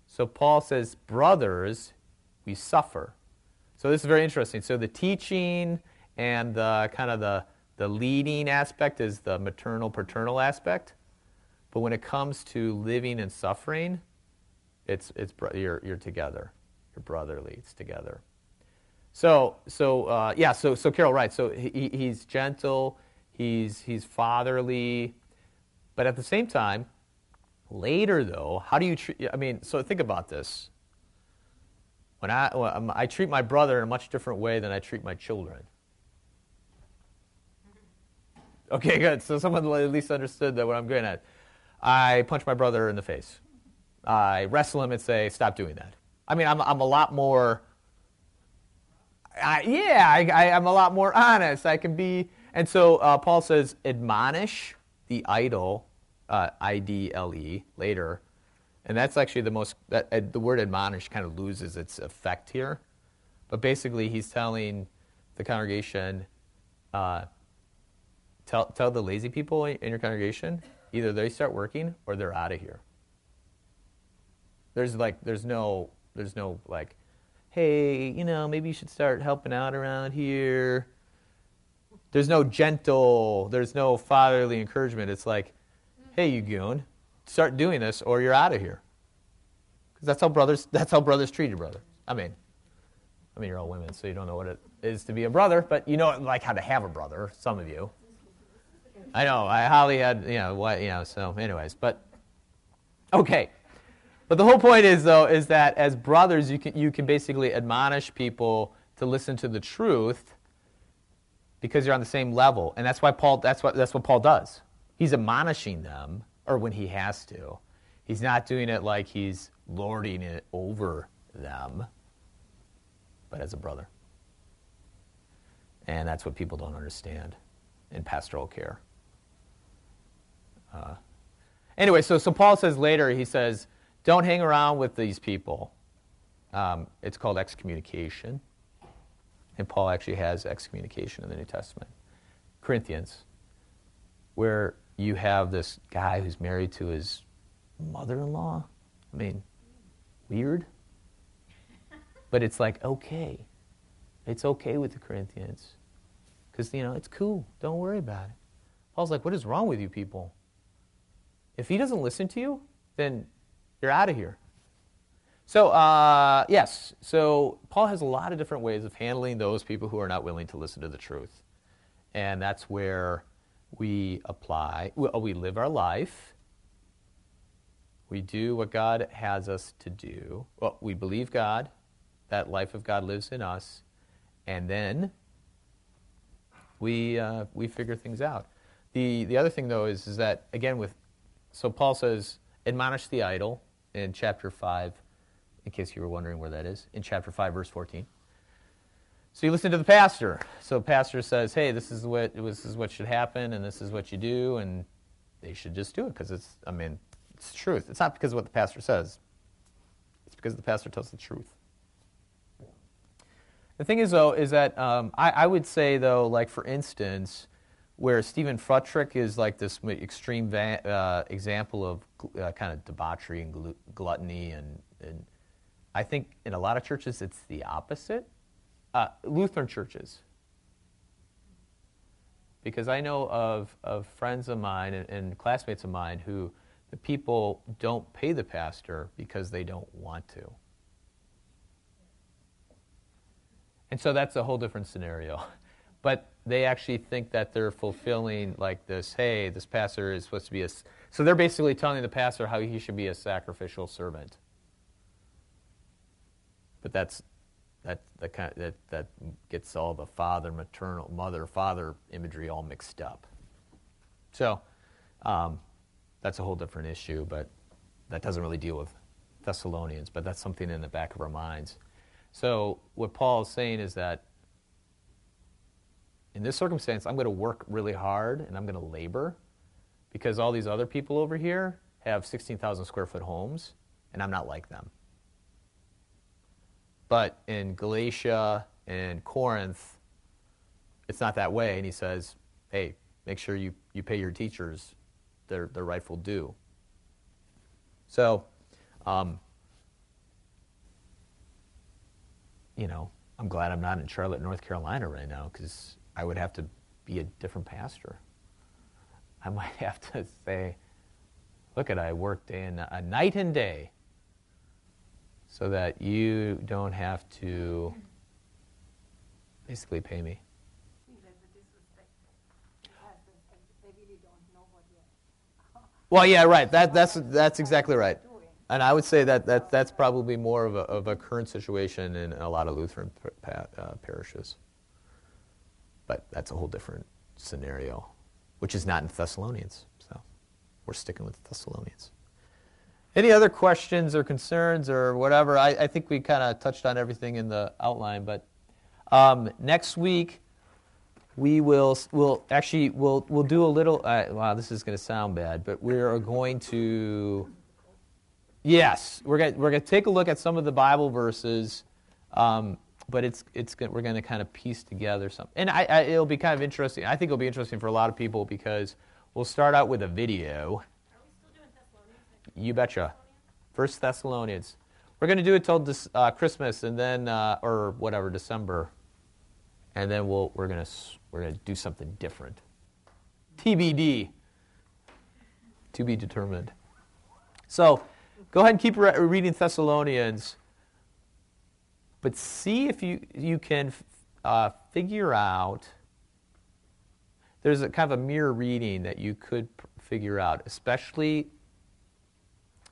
[0.08, 1.93] So Paul says, brothers,
[2.45, 3.14] we suffer.
[3.76, 4.62] So this is very interesting.
[4.62, 5.80] So the teaching
[6.18, 7.45] and the kind of the
[7.78, 10.93] the leading aspect is the maternal paternal aspect,
[11.72, 14.01] but when it comes to living and suffering,
[14.88, 16.51] it's it's you're you're together.
[16.95, 17.56] You're brotherly.
[17.58, 18.22] It's together.
[19.16, 20.51] So so uh, yeah.
[20.51, 21.32] So so Carol, right?
[21.32, 22.97] So he, he's gentle.
[23.32, 25.16] He's he's fatherly,
[25.95, 26.86] but at the same time,
[27.72, 29.26] later though, how do you treat?
[29.32, 30.70] I mean, so think about this.
[32.20, 34.80] When I well, um, I treat my brother in a much different way than I
[34.80, 35.63] treat my children.
[38.70, 39.22] Okay, good.
[39.22, 41.24] So someone at least understood that what I'm getting at.
[41.82, 43.39] I punch my brother in the face.
[44.03, 45.93] I wrestle him and say, "Stop doing that."
[46.28, 47.61] I mean, I'm I'm a lot more.
[49.42, 51.66] I, yeah, I, I'm a lot more honest.
[51.66, 54.76] I can be, and so uh, Paul says, "Admonish
[55.08, 55.88] the idle,"
[56.30, 58.22] uh, I D L E later,
[58.86, 59.76] and that's actually the most.
[59.90, 62.80] That, uh, the word "admonish" kind of loses its effect here,
[63.50, 64.88] but basically he's telling
[65.36, 66.26] the congregation,
[66.94, 67.26] uh,
[68.46, 70.64] tell tell the lazy people in your congregation,
[70.94, 72.80] either they start working or they're out of here.
[74.76, 76.96] There's like there's no there's no like,
[77.56, 80.88] hey, you know, maybe you should start helping out around here.
[82.12, 85.10] There's no gentle, there's no fatherly encouragement.
[85.10, 85.53] It's like,
[86.18, 86.84] hey, you goon,
[87.26, 88.82] start doing this or you're out of here.
[89.93, 91.80] Because that's how brothers that's how brothers treat your brother.
[92.10, 92.34] I mean,
[93.38, 95.30] I mean you're all women, so you don't know what it is to be a
[95.30, 97.32] brother, but you know like how to have a brother.
[97.39, 97.89] Some of you.
[99.14, 99.47] I know.
[99.47, 101.06] I Holly had you know what you know.
[101.06, 102.06] So, anyways, but
[103.14, 103.49] okay.
[104.28, 107.54] But the whole point is, though, is that as brothers, you can, you can basically
[107.54, 110.34] admonish people to listen to the truth
[111.62, 112.74] because you're on the same level.
[112.78, 114.62] And that's why Paul, that's what, that's what Paul does.
[114.98, 117.58] He's admonishing them, or when he has to.
[118.06, 121.86] He's not doing it like he's lording it over them,
[123.30, 123.88] but as a brother.
[125.88, 127.36] And that's what people don't understand
[127.92, 128.80] in pastoral care.
[130.74, 130.96] Uh,
[131.78, 133.68] anyway, so, so Paul says later, he says,
[134.06, 135.74] don't hang around with these people.
[136.53, 138.39] Um, it's called excommunication.
[139.58, 141.89] And Paul actually has excommunication in the New Testament.
[142.62, 143.26] Corinthians,
[144.36, 147.24] where you have this guy who's married to his
[147.91, 148.64] mother in law?
[149.14, 149.43] I mean,
[150.30, 150.66] weird.
[152.30, 153.45] But it's like, okay.
[154.28, 155.74] It's okay with the Corinthians.
[156.51, 157.45] Because, you know, it's cool.
[157.62, 158.36] Don't worry about it.
[158.95, 160.34] Paul's like, what is wrong with you people?
[161.58, 162.62] If he doesn't listen to you,
[162.97, 163.28] then
[163.82, 164.38] you're out of here.
[165.48, 169.90] So, uh, yes, so Paul has a lot of different ways of handling those people
[169.90, 171.44] who are not willing to listen to the truth.
[172.16, 173.24] And that's where
[173.78, 176.34] we apply, we live our life.
[178.10, 180.46] We do what God has us to do.
[180.60, 181.70] Well, we believe God,
[182.30, 183.82] that life of God lives in us,
[184.48, 185.12] and then
[186.80, 188.46] we, uh, we figure things out.
[188.94, 190.94] The, the other thing, though, is, is that, again, with,
[191.52, 193.62] so Paul says, admonish the idle
[193.96, 194.93] in chapter 5,
[195.66, 198.06] in case you were wondering where that is, in chapter 5, verse 14.
[199.34, 200.39] So you listen to the pastor.
[200.62, 203.91] So pastor says, "Hey, this is what this is what should happen, and this is
[203.91, 204.86] what you do, and
[205.41, 206.56] they should just do it because it's.
[206.66, 206.98] I mean,
[207.34, 207.89] it's truth.
[207.89, 209.20] It's not because of what the pastor says.
[210.26, 211.54] It's because the pastor tells the truth.
[213.78, 217.48] The thing is, though, is that um, I, I, would say, though, like for instance,
[217.98, 222.02] where Stephen Furtick is like this extreme va- uh, example of
[222.39, 225.26] uh, kind of debauchery and gl- gluttony, and, and
[225.93, 228.28] I think in a lot of churches it's the opposite
[228.93, 230.20] uh, Lutheran churches.
[232.64, 236.52] Because I know of, of friends of mine and, and classmates of mine who
[236.89, 240.50] the people don't pay the pastor because they don't want to.
[243.91, 245.41] And so that's a whole different scenario.
[246.02, 250.52] But they actually think that they're fulfilling like this, hey, this pastor is supposed to
[250.52, 250.70] be a.
[251.10, 254.38] So they're basically telling the pastor how he should be a sacrificial servant.
[256.82, 257.24] But that's
[257.84, 259.08] that, that, kind that, that
[259.50, 263.28] gets all the father, maternal, mother, father imagery all mixed up.
[264.32, 264.60] So
[265.24, 265.60] um,
[266.22, 267.50] that's a whole different issue, but
[268.10, 268.93] that doesn't really deal with
[269.43, 271.78] Thessalonians, but that's something in the back of our minds.
[272.32, 274.24] So what Paul is saying is that
[276.36, 279.36] in this circumstance, I'm going to work really hard and I'm going to labor
[280.12, 283.74] because all these other people over here have 16,000 square foot homes,
[284.14, 284.90] and I'm not like them.
[287.08, 289.98] But in Galatia and Corinth,
[291.08, 291.78] it's not that way.
[291.78, 292.36] And he says,
[292.70, 294.94] hey, make sure you, you pay your teachers
[295.48, 296.54] their, their rightful due.
[298.08, 298.46] So,
[299.06, 299.40] um,
[302.76, 303.10] you know,
[303.40, 306.66] I'm glad I'm not in Charlotte, North Carolina right now because I would have to
[307.05, 308.20] be a different pastor.
[309.43, 310.76] I might have to say,
[311.76, 313.91] look at I work day and a night and day
[315.47, 317.93] so that you don't have to
[319.68, 320.41] basically pay me.
[326.09, 326.72] Well, yeah, right.
[326.72, 328.20] That, that's, that's exactly right.
[328.70, 332.16] And I would say that, that that's probably more of a, of a current situation
[332.16, 333.11] in a lot of Lutheran
[333.47, 334.55] uh, parishes.
[336.08, 337.06] But that's a whole different
[337.38, 338.08] scenario,
[338.60, 339.86] which is not in Thessalonians.
[339.99, 340.22] So
[340.86, 342.12] we're sticking with Thessalonians.
[343.16, 345.58] Any other questions or concerns or whatever?
[345.58, 348.45] I, I think we kind of touched on everything in the outline, but
[349.12, 350.41] um, next week
[351.38, 354.01] we will will actually we'll we'll do a little.
[354.03, 357.49] Uh, wow, this is going to sound bad, but we are going to.
[358.64, 361.84] Yes, we're going we're going to take a look at some of the Bible verses,
[362.34, 362.78] um,
[363.10, 366.26] but it's it's we're going to kind of piece together something, and I, I, it'll
[366.26, 367.06] be kind of interesting.
[367.06, 368.95] I think it'll be interesting for a lot of people because
[369.34, 370.84] we'll start out with a video
[372.56, 373.14] you betcha.
[373.74, 374.78] First Thessalonians.
[375.20, 378.89] We're going to do it till this, uh, Christmas and then, uh, or whatever, December,
[379.95, 380.91] and then we'll, we're going to
[381.32, 382.60] we're going to do something different.
[383.58, 384.30] TBD.
[385.93, 386.72] To be determined.
[387.68, 388.03] So,
[388.51, 390.58] go ahead and keep re- reading Thessalonians,
[392.26, 393.94] but see if you you can
[394.44, 395.88] uh, figure out.
[397.62, 399.68] There's a kind of a mirror reading that you could
[400.02, 401.50] figure out, especially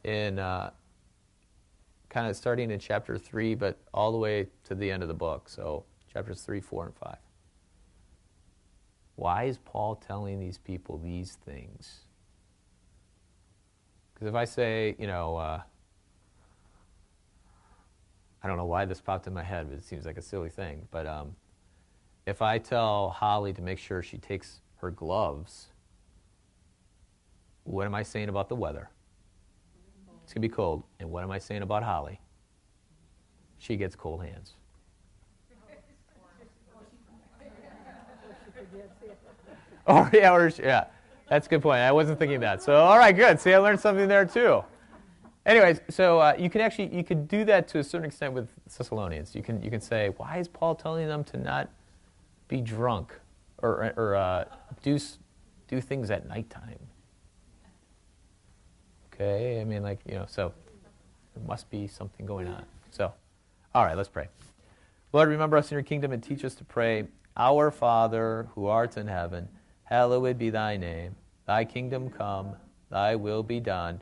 [0.03, 0.69] in uh,
[2.09, 5.15] kind of starting in chapter 3, but all the way to the end of the
[5.15, 5.49] book.
[5.49, 7.17] So, chapters 3, 4, and 5.
[9.15, 12.01] Why is Paul telling these people these things?
[14.13, 15.61] Because if I say, you know, uh,
[18.43, 20.49] I don't know why this popped in my head, but it seems like a silly
[20.49, 20.85] thing.
[20.91, 21.35] But um,
[22.25, 25.67] if I tell Holly to make sure she takes her gloves,
[27.63, 28.89] what am I saying about the weather?
[30.23, 30.83] It's going to be cold.
[30.99, 32.19] And what am I saying about Holly?
[33.59, 34.53] She gets cold hands.
[39.87, 40.85] oh, yeah, or, yeah.
[41.29, 41.79] That's a good point.
[41.79, 42.61] I wasn't thinking that.
[42.61, 43.39] So, all right, good.
[43.39, 44.63] See, I learned something there too.
[45.45, 48.47] Anyways, so uh, you can actually you could do that to a certain extent with
[48.77, 49.35] Thessalonians.
[49.35, 51.69] You can you can say, why is Paul telling them to not
[52.47, 53.13] be drunk
[53.61, 54.45] or or uh,
[54.81, 54.97] do
[55.67, 56.79] do things at nighttime?
[59.13, 60.53] Okay, I mean, like you know, so
[61.35, 62.63] there must be something going on.
[62.91, 63.11] So,
[63.75, 64.29] all right, let's pray.
[65.11, 67.07] Lord, remember us in your kingdom and teach us to pray.
[67.35, 69.49] Our Father, who art in heaven,
[69.83, 71.15] hallowed be thy name.
[71.45, 72.55] Thy kingdom come,
[72.89, 74.01] thy will be done,